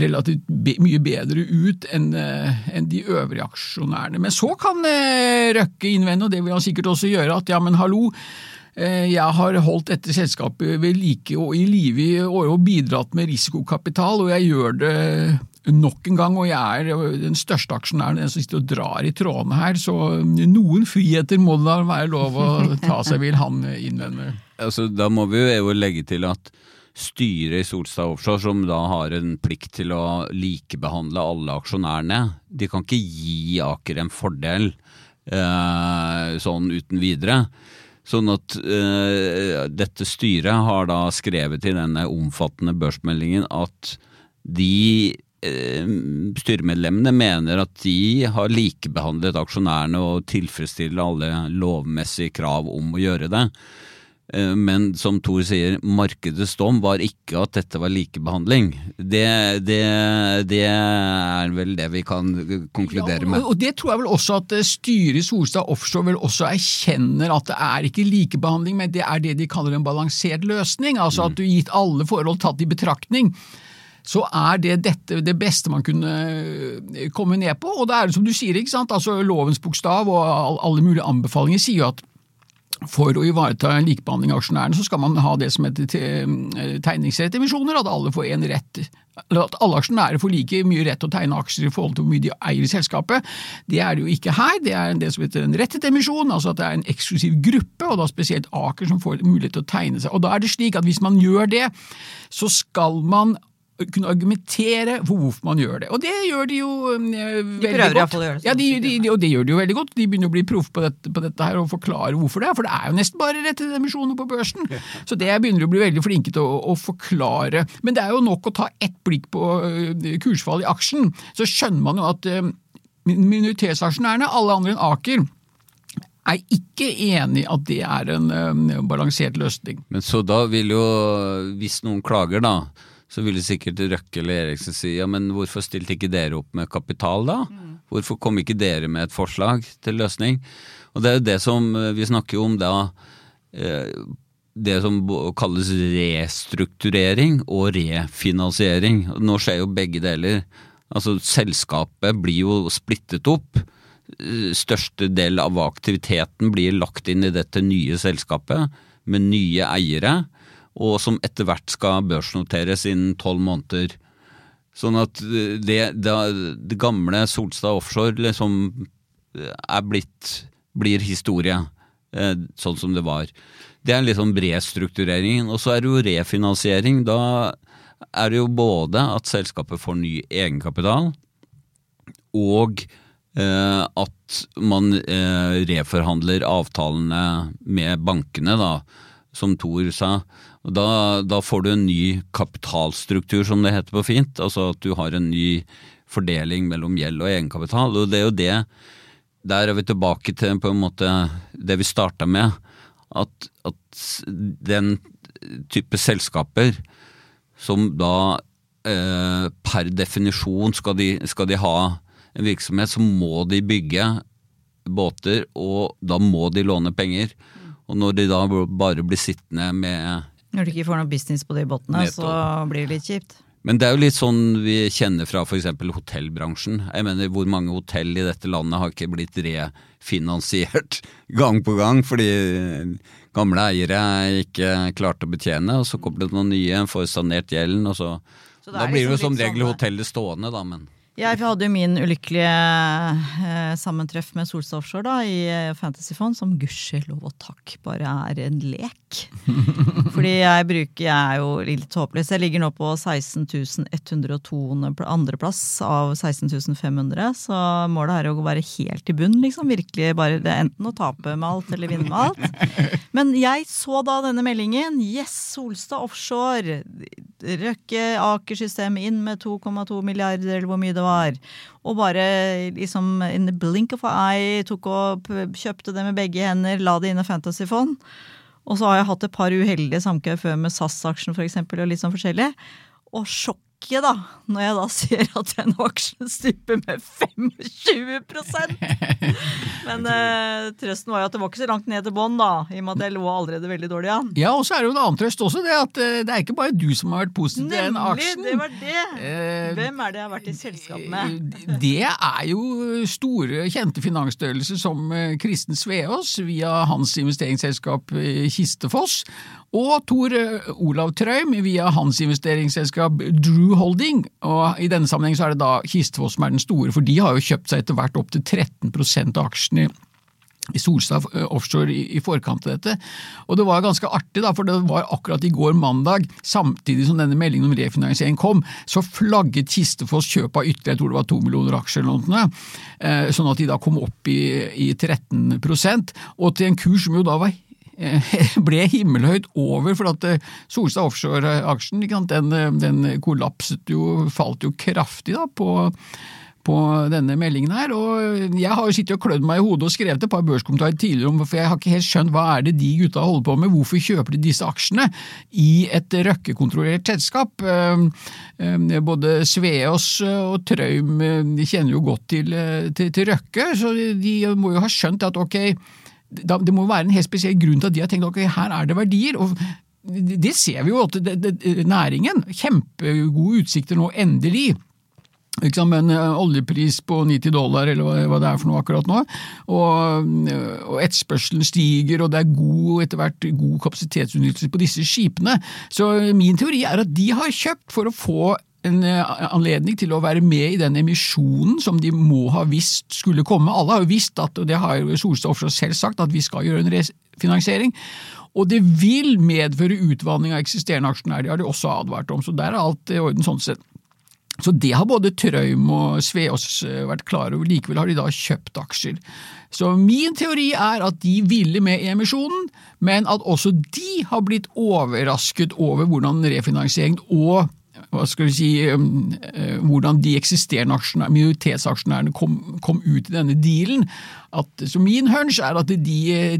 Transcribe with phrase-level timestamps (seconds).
[0.00, 0.48] relativt
[0.80, 2.10] mye bedre ut enn
[2.90, 4.20] de øvrige aksjonærene.
[4.20, 4.82] Men så kan
[5.54, 9.34] Røkke innvende, og det vil han sikkert også gjøre, at ja, men hallo, Eh, jeg
[9.38, 14.24] har holdt dette selskapet ved like og i live i år og bidratt med risikokapital,
[14.24, 14.94] og jeg gjør det
[15.72, 19.14] nok en gang, og jeg er den største aksjonæren, den som sitter og drar i
[19.16, 22.48] trådene her, så noen friheter må det da være lov å
[22.82, 24.34] ta seg, vil han innvende.
[24.60, 26.52] Altså, da må vi jo legge til at
[26.94, 32.68] styret i Solstad Offshore, som da har en plikt til å likebehandle alle aksjonærene, de
[32.70, 37.40] kan ikke gi Aker en fordel eh, sånn uten videre.
[38.04, 43.94] Sånn at uh, dette styret har da skrevet i denne omfattende børsmeldingen at
[44.44, 45.94] de uh,
[46.42, 53.32] styremedlemmene mener at de har likebehandlet aksjonærene og tilfredsstiller alle lovmessige krav om å gjøre
[53.32, 53.46] det.
[54.32, 58.70] Eh, men som Thor sier, markedets dom var ikke at dette var likebehandling.
[58.96, 59.26] Det,
[59.66, 59.80] det,
[60.48, 62.30] det er vel det vi kan
[62.72, 63.42] konkludere med.
[63.42, 66.48] Ja, og Det tror jeg vel også at eh, styret i Solstad Offshore vel også
[66.48, 70.96] erkjenner at det er ikke likebehandling, men det er det de kaller en balansert løsning.
[70.96, 73.32] Altså at du gitt alle forhold tatt i betraktning
[74.04, 76.10] så er det dette det beste man kunne
[76.92, 77.70] eh, komme ned på.
[77.72, 78.92] Og det er som du sier, ikke sant?
[78.92, 82.04] Altså lovens bokstav og alle mulige anbefalinger sier jo at
[82.90, 87.80] for å ivareta likebehandling av aksjonærene, så skal man ha det som heter eh, tegningsrettemisjoner,
[87.80, 91.38] at alle får en rett at alle aksjonærer får like mye rett til å tegne
[91.38, 93.26] aksjer i forhold til hvor mye de eier i selskapet.
[93.70, 94.58] Det er det jo ikke her.
[94.64, 97.86] Det er det som heter en rettet emisjon, altså at det er en eksklusiv gruppe,
[97.86, 100.10] og da spesielt Aker som får mulighet til å tegne seg.
[100.10, 101.68] Og Da er det slik at hvis man gjør det,
[102.34, 103.36] så skal man
[103.90, 105.88] kunne argumentere for hvorfor man gjør det.
[105.90, 107.00] Og det gjør de jo eh,
[107.42, 107.98] veldig prøver godt.
[107.98, 108.46] iallfall å gjøre det.
[108.46, 109.92] Ja, de, de, de, og det gjør de jo veldig godt.
[109.98, 112.54] De begynner å bli proff på, dette- på dette her og forklare hvorfor det er.
[112.60, 114.70] For det er jo nesten bare rettede emisjoner på børsen.
[115.10, 117.64] Så det begynner de å bli veldig flinke til å, å forklare.
[117.82, 121.42] Men det er jo nok å ta ett blikk på øh, kursfall i aksjen, så
[121.48, 122.52] skjønner man jo at øh,
[123.10, 125.24] minoritetsaksjonærene, alle andre enn Aker,
[126.24, 129.82] er ikke enig i at det er en øh, balansert løsning.
[129.92, 130.84] Men så da vil jo,
[131.60, 132.54] hvis noen klager da,
[133.14, 136.70] så ville sikkert Røkke eller Eriksen si ja, men hvorfor stilte ikke dere opp med
[136.72, 137.38] kapital da?
[137.92, 140.40] Hvorfor kom ikke dere med et forslag til løsning?
[140.94, 142.72] Og det er jo det som eh, vi snakker om da,
[143.54, 143.90] eh,
[144.54, 145.00] det som
[145.38, 149.04] kalles restrukturering og refinansiering.
[149.22, 150.42] Nå skjer jo begge deler.
[150.94, 153.62] Altså selskapet blir jo splittet opp.
[154.18, 158.74] Eh, Største del av aktiviteten blir lagt inn i dette nye selskapet
[159.10, 160.22] med nye eiere,
[160.74, 163.94] og som etter hvert skal børsnoteres innen tolv måneder.
[164.74, 166.16] Sånn at eh, det, det,
[166.58, 168.56] det gamle Solstad Offshore liksom
[169.38, 170.34] eh, er blitt
[170.74, 171.60] blir historie,
[172.14, 173.30] eh, sånn som det var.
[173.84, 175.50] Det er liksom restruktureringen.
[175.52, 177.04] Og så er det jo refinansiering.
[177.06, 177.54] Da
[178.10, 181.12] er det jo både at selskapet får ny egenkapital,
[182.34, 182.82] og
[183.38, 188.72] eh, at man eh, reforhandler avtalene med bankene, da,
[189.34, 190.16] som Thor sa.
[190.64, 194.40] Da, da får du en ny kapitalstruktur, som det heter på fint.
[194.40, 195.64] Altså at du har en ny
[196.08, 197.98] fordeling mellom gjeld og egenkapital.
[198.00, 198.54] Og det er jo det
[199.44, 201.08] Der er vi tilbake til på en måte
[201.52, 202.54] det vi starta med.
[203.14, 204.04] At, at
[204.64, 204.96] den
[205.68, 206.72] type selskaper
[207.60, 208.40] som da
[208.88, 211.76] eh, per definisjon skal de, skal de ha
[212.34, 214.06] en virksomhet, så må de bygge
[214.84, 217.36] båter, og da må de låne penger.
[217.84, 221.56] Og når de da bare blir sittende med Når du ikke får noe business på
[221.56, 222.28] de båtene, så
[222.70, 223.40] blir det litt kjipt.
[223.64, 225.66] Men det er jo litt sånn vi kjenner fra f.eks.
[225.96, 226.82] hotellbransjen.
[226.92, 231.00] Jeg mener, Hvor mange hotell i dette landet har ikke blitt refinansiert
[231.40, 232.28] gang på gang fordi
[233.34, 234.00] gamle eiere
[234.44, 238.10] ikke klarte å betjene, og så kommer det noen nye, får sanert gjelden, og så,
[238.62, 240.84] så Da blir det jo liksom som regel sånn, hotellet stående, da, men
[241.14, 242.54] jeg hadde jo min ulykkelige
[243.46, 245.46] eh, sammentreff med Solstad Offshore da, i
[245.78, 249.20] Fantasy Fantasyfond, som gudskjelov og takk bare er en lek.
[250.14, 252.32] Fordi jeg bruker Jeg er jo litt håpløs.
[252.34, 254.58] Jeg ligger nå på 16.102
[255.06, 257.60] andreplass av 16.500, så
[257.92, 259.70] målet er å være helt i bunn, liksom.
[259.70, 262.98] Virkelig bare det er enten å tape med alt eller vinne med alt.
[263.14, 264.98] Men jeg så da denne meldingen.
[264.98, 266.82] Yes, Solstad Offshore.
[267.44, 271.03] Røkke Aker-systemet inn med 2,2 milliarder, eller hvor mye det var.
[271.84, 272.24] Og bare
[272.76, 276.96] liksom in the blink of an eye tok og kjøpte det med begge hender, la
[277.00, 277.98] det inn i Fantasyfond.
[278.64, 281.58] Og så har jeg hatt et par uheldige samkvem før med SAS-aksjen f.eks.
[281.60, 282.48] og litt sånn forskjellig.
[283.12, 284.12] Og sjokk ikke, da,
[284.50, 288.74] når jeg da ser at den aksjen stuper med 25%
[289.88, 292.64] Men eh, trøsten var jo at det var ikke så langt ned til bånn, da,
[292.72, 294.30] i og med at jeg lå allerede veldig dårlig an.
[294.38, 296.44] Ja, og så er det jo en annen trøst også, det at eh, det er
[296.44, 298.40] ikke bare du som har vært positiv til den aksjen.
[298.40, 298.50] Nemlig!
[298.50, 299.04] det var det!
[299.20, 301.36] Eh, Hvem er det jeg har vært i selskap med?
[301.60, 302.62] Eh, det er jo
[303.10, 308.14] store, kjente finansstørrelser som Kristen Sveås via hans investeringsselskap
[308.54, 309.20] Kistefoss,
[309.74, 310.34] og Tor
[310.78, 314.24] Olav Trøim via hans investeringsselskap Drew Holding.
[314.46, 317.18] Og I denne sammenheng så er det da Kistfoss som er den store, for de
[317.18, 318.92] har jo kjøpt seg etter hvert opp til 13
[319.34, 319.88] av aksjene
[320.72, 322.94] i Solstad eh, Offshore i, forkant av dette.
[323.48, 327.20] Og det var ganske artig, da, for det var akkurat i går mandag, samtidig som
[327.20, 331.28] denne meldingen om refinansiering kom, så flagget Kistefoss kjøp av ytterligere, jeg tror det var
[331.28, 332.46] to millioner aksjer eller noe,
[333.00, 334.40] eh, sånn at de da kom opp i,
[334.86, 337.63] i 13% og til en kurs som jo da var Eh,
[338.66, 344.72] ble himmelhøyt over, for at eh, Solstad Offshore-aksjen den, eh, den, kollapset jo, falt jo
[344.78, 345.86] kraftig da på,
[346.64, 346.76] på
[347.12, 350.22] denne meldingen her, og Jeg har jo sittet og klødd meg i hodet og skrevet
[350.22, 352.92] et par børskommentarer tidligere om for jeg har ikke helt skjønt hva er det de
[353.02, 355.08] gutta holder på med, hvorfor kjøper de disse aksjene
[355.52, 357.66] i et Røkke-kontrollert selskap?
[359.04, 361.20] Både Sveås og Traum
[361.60, 362.56] kjenner jo godt til,
[362.96, 365.58] til, til Røkke, så de må jo ha skjønt at ok,
[366.30, 368.88] det må være en helt spesiell grunn til at de har tenkt ok, her er
[368.88, 369.38] det verdier.
[369.38, 369.54] og
[370.04, 371.16] det ser vi jo at
[371.88, 374.74] næringen Kjempegode utsikter nå, endelig.
[375.62, 379.20] En eh, oljepris på 90 dollar, eller hva det er for noe akkurat nå.
[379.70, 380.28] Og,
[380.90, 385.56] og etterspørselen stiger, og det er god, etter hvert god kapasitetsutnyttelse på disse skipene.
[385.94, 390.12] Så min teori er at de har kjøpt for å få en eh, anledning til
[390.12, 393.72] å være med i den emisjonen som de må ha visst skulle komme.
[393.72, 396.44] Alle har jo visst, at, og det har jo Solstad Offshore selv sagt, at vi
[396.44, 397.94] skal gjøre en refinansiering.
[398.54, 402.44] Og det vil medføre utvanning av eksisterende aksjonærer, det har de også advart om.
[402.44, 403.82] Så der er alt i orden sånn sett.
[404.62, 408.28] Så det har både Trøim og Sveås eh, vært klar over, likevel har de da
[408.30, 409.16] kjøpt aksjer.
[409.74, 412.68] Så min teori er at de ville med i emisjonen,
[413.02, 417.72] men at også de har blitt overrasket over hvordan refinansiering og
[418.14, 420.96] hva skal vi si, eh, hvordan de eksisterende
[421.32, 424.06] minoritetsaksjonærene kom, kom, ut i denne dealen.
[424.54, 425.96] At, så min hunch er at de,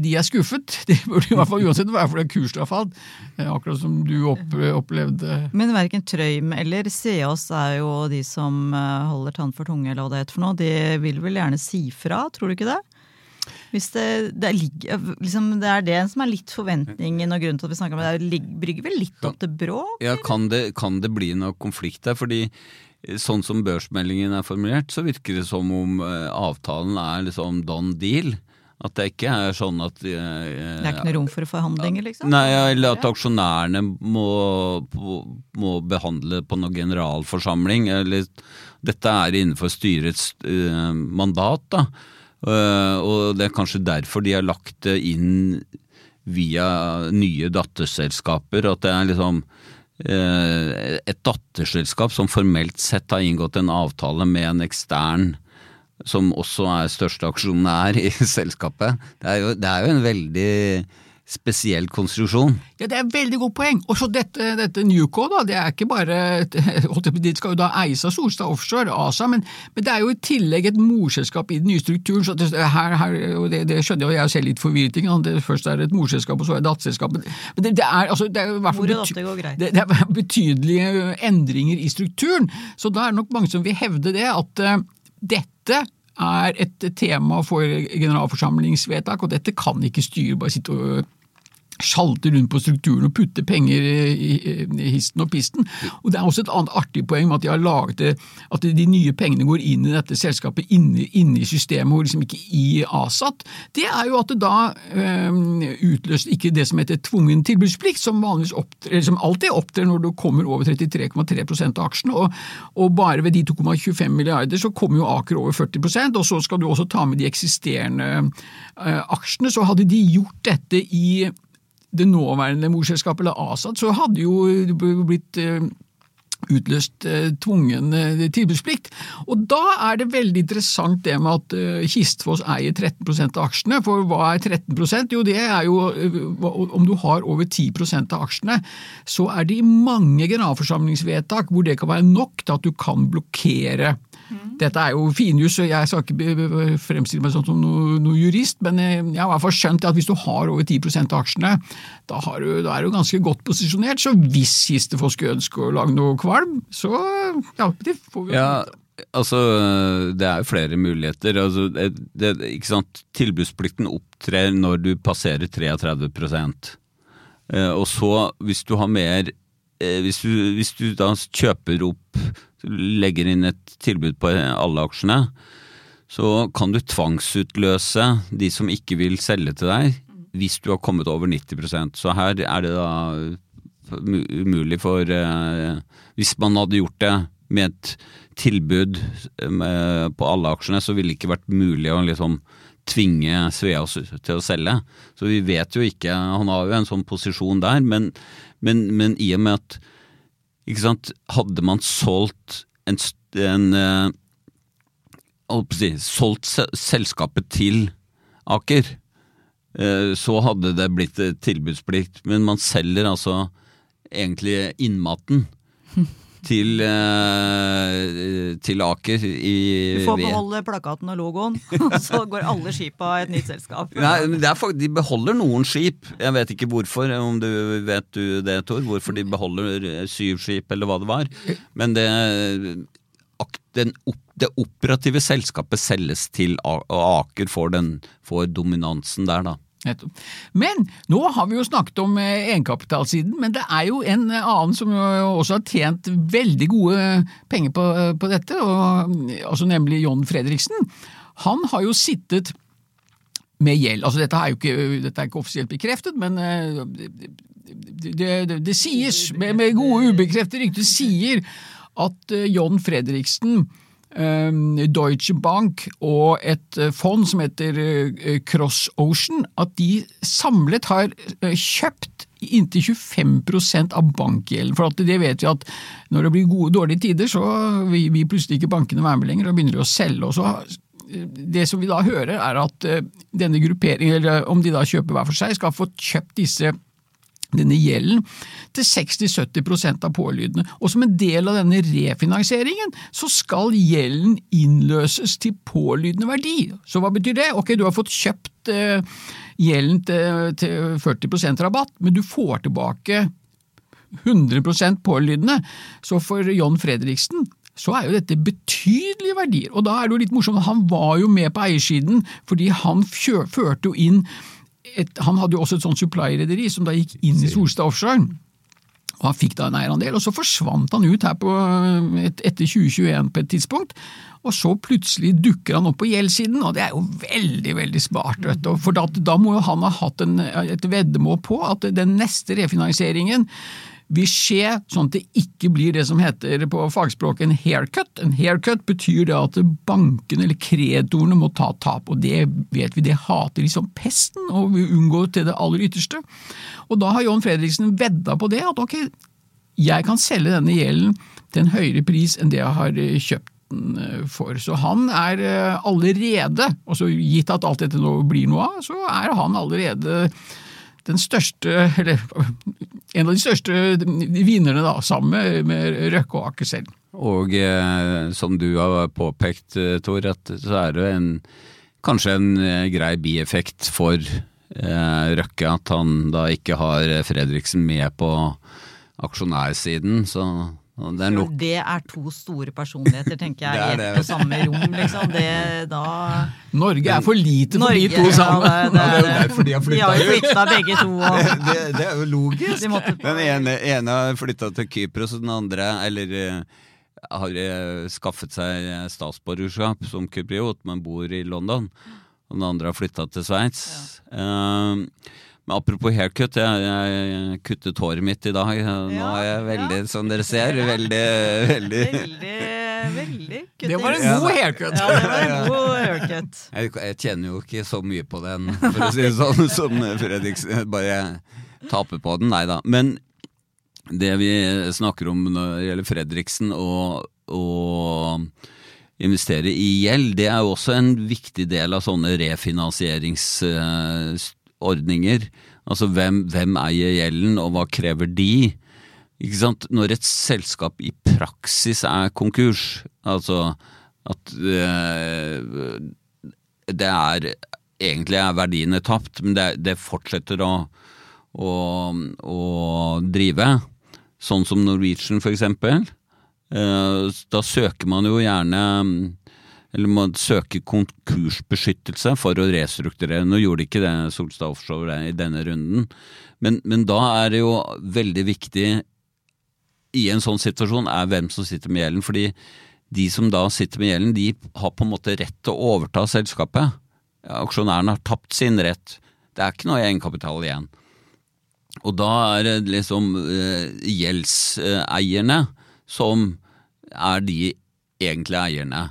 [0.03, 0.79] de, er skuffet.
[0.89, 2.97] Det burde i hvert fall uansett være fordi kursen har falt,
[3.37, 5.39] eh, akkurat som du opp, opplevde.
[5.55, 10.13] Men verken Trøim eller Seås er jo de som holder tann for tunge, eller hva
[10.13, 10.59] det heter for noe.
[10.59, 12.81] De vil vel gjerne si fra, tror du ikke det?
[13.75, 14.07] Hvis det,
[14.39, 17.79] det, er, liksom, det, er, det som er litt forventningen og grunnen til at vi
[17.81, 19.97] snakker om det, det brygger vel litt opp til bråk?
[20.05, 22.15] Ja, kan det, kan det bli noe konflikt der?
[22.15, 27.27] Fordi eh, sånn som børsmeldingen er formulert, så virker det som om uh, avtalen er
[27.27, 28.31] liksom done deal.
[28.85, 32.31] At det ikke er sånn at uh, Det er ikke noe rom for forhandlinger, liksom?
[32.31, 34.25] Nei, eller at aksjonærene må,
[35.59, 37.91] må behandle på noen generalforsamling.
[37.99, 38.27] Eller,
[38.85, 41.89] dette er innenfor styrets uh, mandat, da.
[42.45, 45.63] Eh, og det er kanskje derfor de har lagt det inn
[46.25, 46.67] via
[47.13, 48.67] nye datterselskaper.
[48.69, 49.41] At det er liksom
[50.05, 55.33] eh, et datterselskap som formelt sett har inngått en avtale med en ekstern
[56.03, 58.99] som også er største aksjonær i selskapet.
[59.23, 60.53] Det er jo, det er jo en veldig
[61.25, 62.53] spesiell konstruksjon.
[62.79, 63.79] Ja, Det er et veldig godt poeng.
[63.89, 66.45] Og så dette, dette Newco, da, det er ikke bare
[67.25, 69.41] De skal jo da eies av Solstad Offshore, ASA, men,
[69.73, 72.23] men, det er jo i tillegg et morselskap i den nye strukturen.
[72.23, 73.17] så det, her, her,
[73.49, 75.01] det, det skjønner jeg, jeg er selv litt forvirret.
[75.25, 77.17] Det først er det et morselskap, og så er det datterselskap.
[77.17, 79.25] Men det, det, er, altså, det er i hvert fall bety
[79.65, 82.51] det, er betydelige endringer i strukturen.
[82.77, 84.77] Så da er det nok mange som vil hevde det, at uh,
[85.25, 85.81] dette
[86.15, 91.14] er et tema for generalforsamlingsvedtak, og dette kan ikke styret bare sitte og
[91.83, 94.31] salte rundt på strukturen og putte penger i,
[94.93, 95.67] histen og pisten.
[96.03, 98.13] Og Det er også et annet artig poeng med at de har laget det,
[98.51, 102.23] at de nye pengene går inn i dette selskapet inne, inne i systemet, og liksom
[102.23, 103.45] ikke i ASAT.
[103.75, 104.55] Det er jo at det da
[104.95, 110.11] øhm, utløser ikke det som heter tvungen tilbudsplikt, som, opptrer, som alltid opptrer når du
[110.17, 112.15] kommer over 33,3 av aksjene.
[112.15, 112.33] Og,
[112.75, 116.61] og, bare ved de 2,25 milliarder så kommer jo Aker over 40% og så skal
[116.61, 119.51] du også ta med de eksisterende øh, aksjene.
[119.51, 121.27] Så hadde de gjort dette i
[121.97, 124.45] det nåværende morselskapet, eller ASAT, så hadde jo
[125.07, 125.63] blitt eh,
[126.51, 128.91] utløst eh, tvungen eh, tilbudsplikt.
[129.25, 133.81] Og da er det veldig interessant det med at Kistfoss eier 13% av aksjene.
[133.85, 135.79] For hva er 13% Jo, det er jo
[136.45, 138.59] om du har over 10% av aksjene,
[139.07, 143.09] så er det i mange generalforsamlingsvedtak hvor det kan være nok til at du kan
[143.13, 143.95] blokkere
[144.29, 144.55] Mm.
[144.61, 148.57] Dette er jo finjus, og jeg skal ikke fremstille meg sånn som noe, noe, jurist,
[148.65, 151.51] men jeg har i hvert fall skjønt at hvis du har over 10 av aksjene,
[152.09, 154.01] da, du, da, er du ganske godt posisjonert.
[154.01, 156.91] Så hvis Kistefoss skulle ønske å lage noe kvalm, så
[157.59, 158.49] ja, det får vi ja.
[159.11, 159.37] Altså,
[160.15, 161.35] Det er jo flere muligheter.
[161.41, 163.03] Altså, det, det, ikke sant?
[163.17, 166.07] Tilbudsplikten opptrer når du passerer 33
[167.51, 169.33] eh, Og så, hvis du har mer
[169.83, 172.04] eh, hvis du, hvis du da kjøper opp
[172.69, 175.19] legger inn et tilbud på alle aksjene,
[176.11, 180.01] så kan du tvangsutløse de som ikke vil selge til deg,
[180.35, 182.89] hvis du har kommet over 90% Så her er det da
[183.87, 185.77] umulig for eh,
[186.19, 187.13] Hvis man hadde gjort det
[187.55, 187.95] med et
[188.35, 192.39] tilbud eh, på alle aksjene, så ville det ikke vært mulig å liksom
[192.89, 194.75] tvinge Sveaas til å selge.
[195.17, 198.11] Så vi vet jo ikke Han har jo en sånn posisjon der, men,
[198.59, 199.79] men, men i og med at
[200.65, 201.11] ikke sant?
[201.31, 202.97] Hadde man solgt en,
[203.41, 207.89] en uh, si, Solgt selskapet til
[208.45, 208.89] Aker,
[209.79, 212.23] uh, så hadde det blitt tilbudsplikt.
[212.25, 213.47] Men man selger altså
[214.11, 215.47] egentlig innmaten.
[216.45, 219.55] til, uh, til Aker i
[219.99, 223.95] Du får beholde plakaten og logoen, og så går alle skipa i et nytt selskap.
[223.97, 226.05] Nei, er, De beholder noen skip.
[226.19, 227.49] Jeg vet ikke hvorfor, om du
[227.87, 228.83] vet du det, Tor?
[228.85, 231.31] Hvorfor de beholder syv skip, eller hva det var.
[231.77, 232.07] Men det,
[233.75, 233.91] den,
[234.39, 237.91] det operative selskapet selges til Aker, får, den,
[238.25, 239.55] får dominansen der, da.
[239.85, 244.49] Men nå har vi jo snakket om eh, egenkapitalsiden, men det er jo en eh,
[244.55, 246.99] annen som også har tjent veldig gode
[247.51, 250.89] penger på, eh, på dette, og, altså nemlig John Fredriksen.
[251.45, 252.53] Han har jo sittet
[253.63, 254.03] med gjeld.
[254.03, 258.75] Altså dette er jo ikke, dette er ikke offisielt bekreftet, men det, det, det, det
[258.75, 261.43] sies, med, med gode ubekreftede rykter, sier
[261.95, 263.63] at John Fredriksen
[264.15, 271.11] Deutsche Bank og et eh, fond som heter eh, Cross Ocean, at de samlet har
[271.41, 274.75] eh, kjøpt inntil 25% av bankgjelden.
[274.77, 275.67] For det vet vi at
[276.13, 277.43] når det blir gode, dårlige tider, så
[277.89, 280.29] vil, plutselig ikke bankene være med lenger og begynner å selge.
[280.29, 280.55] og så
[281.05, 282.85] det som vi da hører, er at
[283.29, 286.71] denne grupperingen, eller om de da kjøper hver for seg, skal få kjøpt disse
[287.59, 288.23] denne gjelden
[288.75, 290.65] til 60–70% av pålydene.
[290.79, 296.57] Og som en del av denne refinansieringen så skal gjelden innløses til pålydende verdi.
[296.87, 297.49] Så hva betyr det?
[297.55, 299.01] Ok, du har fått kjøpt eh,
[299.61, 303.25] gjelden til, til 40% rabatt, men du får tilbake
[304.23, 305.59] 100% pålydende.
[306.05, 309.71] Så for John Fredriksen så er jo dette betydelige verdier.
[309.75, 313.03] Og da er det jo litt morsomt, han var jo med på eiersiden fordi han
[313.03, 314.23] førte jo inn
[314.95, 318.27] et, han hadde jo også et sånt supply-rederi som da gikk inn i Solstad Offshore.
[319.15, 321.51] Og Han fikk da en eierandel, og så forsvant han ut her på,
[322.19, 323.95] et, etter 2021 på et tidspunkt.
[324.45, 328.43] Og så plutselig dukker han opp på gjeldssiden, og det er jo veldig veldig smart.
[328.45, 328.75] vet du.
[328.77, 332.59] For da, da må jo han ha hatt en, et veddemål på at den neste
[332.59, 333.47] refinansieringen
[334.13, 338.21] vil skje sånn at det ikke blir det som heter på fagspråket en haircut.
[338.21, 339.57] En haircut betyr det at
[339.89, 342.43] bankene eller kreditorene må ta tap, og det
[342.75, 346.21] vet vi, det hater de som pesten og vil unngå til det aller ytterste.
[346.89, 348.99] Og da har John Fredriksen vedda på det, at ok,
[349.81, 351.17] jeg kan selge denne gjelden
[351.51, 354.61] til en høyere pris enn det jeg har eh, kjøpt eh, for.
[354.61, 355.41] Så han er
[355.81, 360.29] allerede, og så gitt at alt dette nå blir noe av, så er han allerede
[361.05, 362.21] den største, eller
[363.15, 363.73] en av de største
[364.05, 366.91] vinnerne, da, sammen med, Røkke og Aker selv.
[367.15, 371.29] Og eh, som du har påpekt, eh, Tor, at så er det en,
[372.05, 378.17] kanskje en eh, grei bieffekt for eh, Røkke at han da ikke har Fredriksen med
[378.19, 378.31] på
[379.23, 380.25] aksjonærsiden.
[380.27, 380.43] Så
[380.95, 384.93] Det er nok Det er to store personligheter, tenker jeg, i ett og samme rom,
[384.95, 385.33] liksom.
[385.33, 385.49] Det,
[385.91, 386.03] da
[386.71, 388.63] Norge er for lite for Norge, de to sammen.
[388.63, 390.47] Ja, det, Ja, det er jo derfor de har de har jo flyttet ut.
[390.47, 391.11] flytta begge to.
[391.19, 392.79] Og, det, det er jo logisk.
[392.85, 396.83] De måtte- Den ene, ene har flytta til Kypros, og den andre eller, eh,
[397.31, 401.89] har eh, skaffet seg eh, statsborgerskap som kypriot, men bor i London.
[402.47, 404.21] Og den andre har flytta til Sveits.
[404.31, 405.03] Eh,
[405.65, 408.79] men apropos haircut, jeg, jeg kuttet håret mitt i dag.
[408.85, 410.09] Nå er jeg veldig, ja.
[410.11, 411.25] som dere ser, veldig,
[411.73, 412.75] veldig
[413.15, 414.93] veldig, veldig Det var en god haircut.
[414.97, 416.61] Ja, det var en god haircut.
[416.71, 420.05] Jeg, jeg tjener jo ikke så mye på den, for å si det sånn, som
[420.21, 420.83] Fredriksen.
[420.91, 421.19] Bare
[421.91, 422.79] taper på den, nei da.
[422.85, 423.15] Men
[424.09, 424.51] det vi
[424.93, 428.45] snakker om når det gjelder Fredriksen og, og
[429.25, 432.35] investere i gjeld, det er jo også en viktig del av sånne
[434.85, 435.49] refinansieringsordninger.
[435.85, 438.73] Altså hvem, hvem eier gjelden, og hva krever de?
[439.39, 439.85] Ikke sant?
[439.91, 443.75] Når et selskap i praksis er konkurs, altså
[444.25, 445.99] at øh,
[446.87, 447.53] det er
[447.95, 450.89] Egentlig er verdiene tapt, men det, det fortsetter å,
[451.55, 451.69] å,
[452.43, 452.57] å
[453.23, 453.79] drive.
[454.35, 456.03] Sånn som Norwegian, for eksempel.
[456.75, 458.81] Eh, Da søker man jo gjerne
[459.95, 463.47] Eller må søke konkursbeskyttelse for å restrukturere.
[463.47, 466.09] Nå gjorde ikke det Solstad Offshore i denne runden,
[466.63, 467.77] men, men da er det jo
[468.15, 468.89] veldig viktig
[470.15, 472.25] i en sånn situasjon er hvem som sitter med gjelden.
[472.25, 472.45] Fordi
[473.15, 474.47] de som da sitter med gjelden, de
[474.81, 476.95] har på en måte rett til å overta selskapet.
[477.45, 479.17] Aksjonærene Aksjonæren har tapt sin rett.
[479.55, 480.87] Det er ikke noe egenkapital igjen.
[482.03, 485.59] Og da er det liksom eh, gjeldseierne
[486.09, 486.47] som
[487.11, 487.59] er de
[488.19, 489.03] egentlige eierne.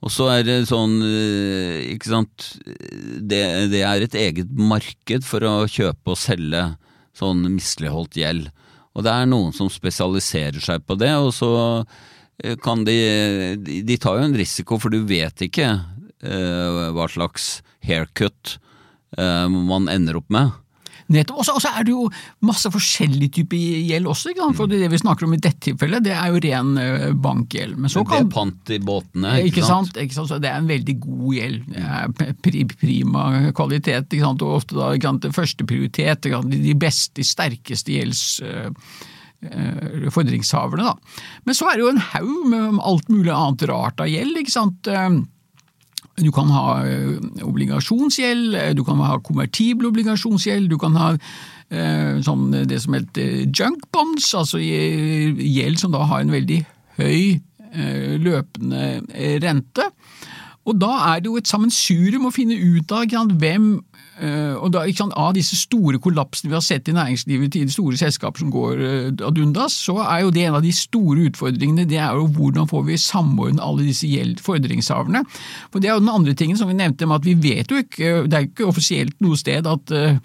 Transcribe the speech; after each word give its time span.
Og 0.00 0.12
så 0.12 0.30
er 0.32 0.46
det 0.46 0.56
sånn, 0.70 1.00
eh, 1.04 1.92
ikke 1.92 2.08
sant 2.08 2.46
det, 2.64 3.42
det 3.72 3.82
er 3.84 4.04
et 4.04 4.16
eget 4.16 4.54
marked 4.56 5.26
for 5.28 5.44
å 5.44 5.68
kjøpe 5.68 6.14
og 6.14 6.20
selge 6.20 6.64
sånn 7.16 7.44
misligholdt 7.52 8.16
gjeld. 8.16 8.48
Og 8.96 9.04
det 9.06 9.12
er 9.12 9.28
noen 9.28 9.52
som 9.54 9.70
spesialiserer 9.70 10.62
seg 10.62 10.86
på 10.88 10.96
det, 11.00 11.12
og 11.20 11.32
så 11.36 11.52
eh, 12.42 12.56
kan 12.60 12.84
de 12.88 12.96
De, 13.60 13.98
tar 14.00 14.18
jo 14.18 14.30
en 14.30 14.38
risiko, 14.38 14.80
for 14.80 14.92
du 14.92 15.04
vet 15.06 15.46
ikke 15.46 15.68
eh, 15.70 16.88
hva 16.96 17.06
slags 17.10 17.60
haircut 17.86 18.56
eh, 19.18 19.46
man 19.48 19.88
ender 19.92 20.18
opp 20.20 20.30
med. 20.32 20.56
Nettopp. 21.10 21.40
Og 21.42 21.46
så- 21.46 21.70
er 21.70 21.84
det 21.84 21.90
jo 21.94 22.08
masse 22.46 22.70
forskjellig 22.70 23.30
type 23.34 23.56
gjeld 23.58 24.06
også. 24.06 24.30
Ikke 24.30 24.44
sant? 24.44 24.56
For 24.56 24.66
det 24.70 24.90
vi 24.90 25.00
snakker 25.02 25.26
om 25.26 25.34
i 25.34 25.40
dette 25.42 25.60
tilfellet, 25.60 26.04
det 26.06 26.12
er 26.14 26.28
jo 26.30 26.40
ren 26.46 26.74
bankgjeld. 27.20 27.76
Men 27.76 27.90
så 27.90 28.04
kan, 28.06 28.26
det 28.26 28.30
er 28.30 28.34
pant 28.36 28.70
i 28.70 28.78
båtene, 28.78 29.34
ikke, 29.40 29.60
ikke, 29.60 29.66
sant? 29.66 29.96
Ikke 29.96 30.14
sant? 30.14 30.28
Så 30.30 30.40
det 30.40 30.50
er 30.50 30.58
en 30.58 30.70
veldig 30.70 30.96
god 31.00 31.34
gjeld. 31.34 32.74
Prima 32.80 33.52
kvalitet, 33.52 34.06
ikke 34.10 34.26
sant? 34.28 34.42
og 34.42 34.60
ofte 34.62 34.78
da 34.78 34.92
ikke 34.94 35.10
sant? 35.10 35.30
første 35.34 35.66
prioritet. 35.66 36.26
Ikke 36.26 36.40
sant? 36.42 36.50
De- 36.50 36.74
beste, 36.80 37.14
de 37.14 37.26
sterkeste 37.26 37.96
gjelds... 37.96 38.40
fordringshaverne, 40.12 40.84
da. 40.84 40.94
Men 41.48 41.56
så 41.56 41.70
er 41.70 41.78
det 41.78 41.84
jo 41.86 41.92
en 41.94 42.02
haug 42.12 42.48
med 42.52 42.80
alt 42.84 43.08
mulig 43.08 43.32
annet 43.32 43.62
rart 43.70 44.02
av 44.04 44.10
gjeld. 44.10 44.36
ikke 44.36 44.52
sant? 44.52 44.90
Eh, 46.18 46.24
Du 46.24 46.30
kan 46.32 46.50
ha 46.50 46.82
eh, 46.84 47.18
obligasjonsgjeld, 47.42 48.54
eh, 48.54 48.74
du 48.74 48.82
kan 48.84 48.98
ha 48.98 49.18
konvertibel 49.18 49.86
obligasjonsgjeld, 49.86 50.68
du 50.70 50.78
kan 50.78 50.96
ha 50.96 51.12
eh, 51.70 52.20
sånn, 52.22 52.50
det 52.68 52.80
som 52.82 52.94
heter 52.94 53.46
junk 53.48 53.86
bonds, 53.92 54.34
altså 54.34 54.58
gjeld 54.60 55.78
som 55.80 55.92
da 55.92 56.04
har 56.04 56.20
en 56.20 56.32
veldig 56.34 56.64
høy 56.98 57.40
eh, 57.72 58.18
løpende 58.20 59.02
eh, 59.14 59.38
rente. 59.40 59.90
Og 60.68 60.76
da 60.76 61.14
er 61.14 61.20
det 61.22 61.30
jo 61.30 61.38
et 61.40 61.48
sammensurium 61.48 62.26
å 62.28 62.34
finne 62.34 62.54
ut 62.54 62.92
av 62.92 63.06
hvem 63.40 63.72
eh, 63.78 63.80
og 64.60 64.72
da, 64.74 64.84
sant, 64.96 65.14
Av 65.16 65.32
disse 65.36 65.56
store 65.58 66.00
kollapsene 66.02 66.50
vi 66.50 66.56
har 66.56 66.64
sett 66.64 66.88
i 66.90 66.94
næringslivet 66.96 67.52
til 67.54 67.70
store 67.72 67.98
selskaper 68.00 68.42
som 68.42 68.52
går 68.52 68.82
eh, 68.84 69.10
ad 69.26 69.40
undas, 69.40 69.76
så 69.86 69.96
er 70.04 70.24
jo 70.24 70.32
det 70.34 70.46
en 70.46 70.58
av 70.58 70.64
de 70.64 70.72
store 70.76 71.28
utfordringene. 71.30 71.88
det 71.88 72.00
er 72.00 72.16
jo 72.18 72.28
Hvordan 72.30 72.68
får 72.70 72.86
vi 72.86 72.98
samordne 73.00 73.64
alle 73.64 73.88
disse 73.88 74.06
fordringshaverne? 74.44 75.24
For 75.72 75.80
Det 75.80 75.88
er 75.88 75.94
jo 75.94 76.04
den 76.04 76.12
andre 76.12 76.34
tingen 76.34 76.56
som 76.56 76.68
vi 76.68 76.76
nevnte, 76.76 77.06
med 77.06 77.20
at 77.20 77.28
vi 77.28 77.34
vet 77.34 77.70
jo 77.70 77.80
ikke, 77.80 78.26
det 78.26 78.34
er 78.34 78.44
jo 78.44 78.50
ikke 78.52 78.68
offisielt 78.68 79.16
noe 79.20 79.36
sted 79.36 79.66
at 79.66 79.94
eh, 79.96 80.18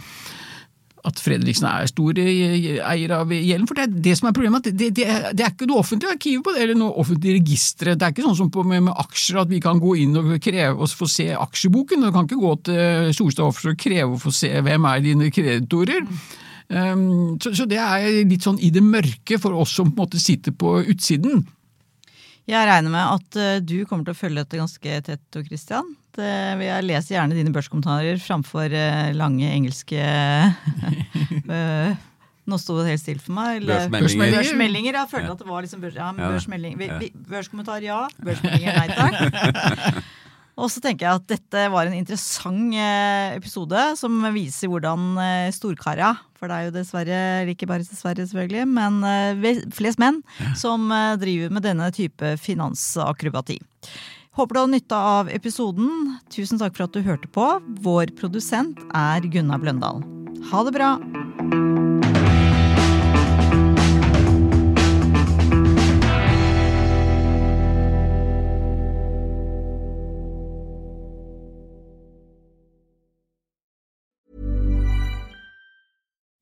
at 1.05 1.19
Fredriksen 1.21 1.67
er 1.69 1.89
stor 1.89 2.19
eier 2.19 3.13
av 3.15 3.33
gjelden. 3.33 3.67
For 3.69 3.77
det 3.77 3.85
er 3.85 3.97
det 4.07 4.15
som 4.19 4.29
er 4.29 4.35
problemet. 4.37 4.69
Det, 4.71 4.91
det, 4.95 5.07
det 5.37 5.45
er 5.45 5.51
ikke 5.53 5.67
noe 5.69 5.83
offentlig 5.83 6.11
arkiv 6.11 6.43
på 6.45 6.55
det, 6.55 6.63
eller 6.65 6.79
noe 6.79 6.95
offentlig 7.03 7.37
registre. 7.39 7.95
Det 7.95 8.07
er 8.07 8.15
ikke 8.15 8.25
sånn 8.25 8.39
som 8.39 8.53
på, 8.53 8.65
med, 8.67 8.87
med 8.87 9.03
aksjer 9.05 9.41
at 9.43 9.51
vi 9.51 9.61
kan 9.63 9.81
gå 9.81 9.95
inn 10.03 10.17
og 10.21 10.33
kreve 10.43 10.81
å 10.81 10.89
få 10.89 11.09
se 11.11 11.29
aksjeboken. 11.37 12.05
Du 12.05 12.13
kan 12.15 12.29
ikke 12.29 12.41
gå 12.41 12.55
til 12.69 13.13
Solstad 13.17 13.45
Offshore 13.47 13.75
og 13.75 13.83
kreve 13.85 14.17
å 14.17 14.21
få 14.21 14.33
se 14.35 14.51
hvem 14.65 14.89
er 14.89 15.05
dine 15.05 15.29
kreditorer. 15.33 16.07
Um, 16.65 17.35
så, 17.41 17.51
så 17.53 17.67
det 17.69 17.77
er 17.77 18.23
litt 18.25 18.45
sånn 18.45 18.57
i 18.57 18.71
det 18.73 18.81
mørke 18.81 19.37
for 19.41 19.53
oss 19.61 19.75
som 19.77 19.91
på 19.91 20.01
en 20.01 20.07
måte 20.07 20.21
sitter 20.21 20.55
på 20.57 20.79
utsiden. 20.81 21.45
Jeg 22.45 22.67
regner 22.69 22.91
med 22.93 23.01
at 23.10 23.38
eh, 23.41 23.60
du 23.65 23.77
kommer 23.89 24.05
til 24.05 24.13
å 24.13 24.19
følge 24.19 24.43
dette 24.43 24.60
ganske 24.60 24.97
tett, 25.08 25.38
Christian. 25.47 25.88
Jeg 26.15 26.84
leser 26.86 27.17
gjerne 27.17 27.36
dine 27.36 27.51
børskommentarer 27.51 28.19
framfor 28.23 28.71
eh, 28.71 29.10
lange 29.17 29.49
engelske 29.51 29.97
eh, 31.58 31.95
Nå 32.45 32.60
sto 32.62 32.75
det 32.77 32.91
helt 32.93 33.01
stille 33.01 33.23
for 33.23 33.34
meg. 33.34 33.58
eller- 33.63 33.89
Børsmeldinger. 33.89 34.36
Børsmeldinger. 34.38 34.99
Jeg 35.01 35.10
følte 35.15 35.31
at 35.34 35.39
det 35.41 35.47
var 35.49 35.65
liksom 35.65 35.81
børs, 35.81 35.95
ja, 35.97 36.12
børsmelding, 36.13 36.77
Børskommentar 37.25 37.81
ja, 37.81 38.03
børsmeldinger 38.21 38.77
nei 38.77 38.88
takk. 38.93 40.03
Og 40.55 40.71
så 40.71 40.79
tenker 40.83 41.05
jeg 41.05 41.19
at 41.19 41.27
dette 41.33 41.65
var 41.73 41.89
en 41.89 41.97
interessant 41.97 42.75
eh, 42.79 43.35
episode 43.35 43.81
som 43.99 44.23
viser 44.35 44.71
hvordan 44.71 45.17
eh, 45.19 45.51
storkara, 45.55 46.13
for 46.39 46.47
det 46.47 46.57
er 46.57 46.67
jo 46.69 46.75
dessverre, 46.77 47.21
ikke 47.51 47.67
bare 47.67 47.83
dessverre 47.83 48.23
selvfølgelig, 48.23 48.63
men 48.71 49.01
eh, 49.09 49.63
flest 49.75 49.99
menn 50.01 50.21
som 50.55 50.87
driver 51.19 51.51
med 51.51 51.67
denne 51.67 51.91
type 51.95 52.35
finansakrobati. 52.39 53.59
Håper 54.35 54.55
du 54.55 54.59
har 54.59 54.71
nytte 54.71 54.97
av 54.99 55.29
episoden. 55.31 56.17
Tusen 56.31 56.59
takk 56.59 56.75
for 56.75 56.87
at 56.87 56.95
du 56.95 57.03
hørte 57.05 57.31
på. 57.31 57.47
Vår 57.83 58.11
produsent 58.19 58.83
er 58.91 59.27
Gunnar 59.31 59.63
Bløndal. 59.63 60.03
Ha 60.51 60.67
det 60.67 60.75
bra! 60.75 60.91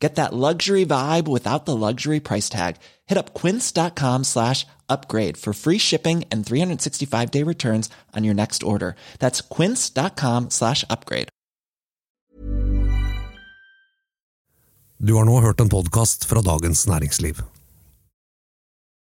Get 0.00 0.14
that 0.14 0.32
luxury 0.32 0.86
vibe 0.86 1.28
without 1.28 1.66
the 1.66 1.76
luxury 1.76 2.20
price 2.20 2.48
tag. 2.48 2.76
Hit 3.06 3.18
up 3.18 3.34
quince.com 3.34 4.24
slash 4.24 4.64
upgrade 4.88 5.36
for 5.36 5.52
free 5.52 5.78
shipping 5.78 6.24
and 6.30 6.46
365 6.46 7.30
day 7.30 7.42
returns 7.42 7.90
on 8.16 8.24
your 8.24 8.34
next 8.34 8.62
order. 8.62 8.94
That's 9.18 9.40
quince.com 9.40 10.50
slash 10.50 10.84
upgrade. 10.88 11.28
Du 15.00 15.14
har 15.14 15.24
nå 15.24 15.40
hørt 15.40 15.60
en 15.60 15.68
podkast 15.68 16.24
fra 16.24 16.40
Dagens 16.42 16.86
Næringsliv. 16.86 17.57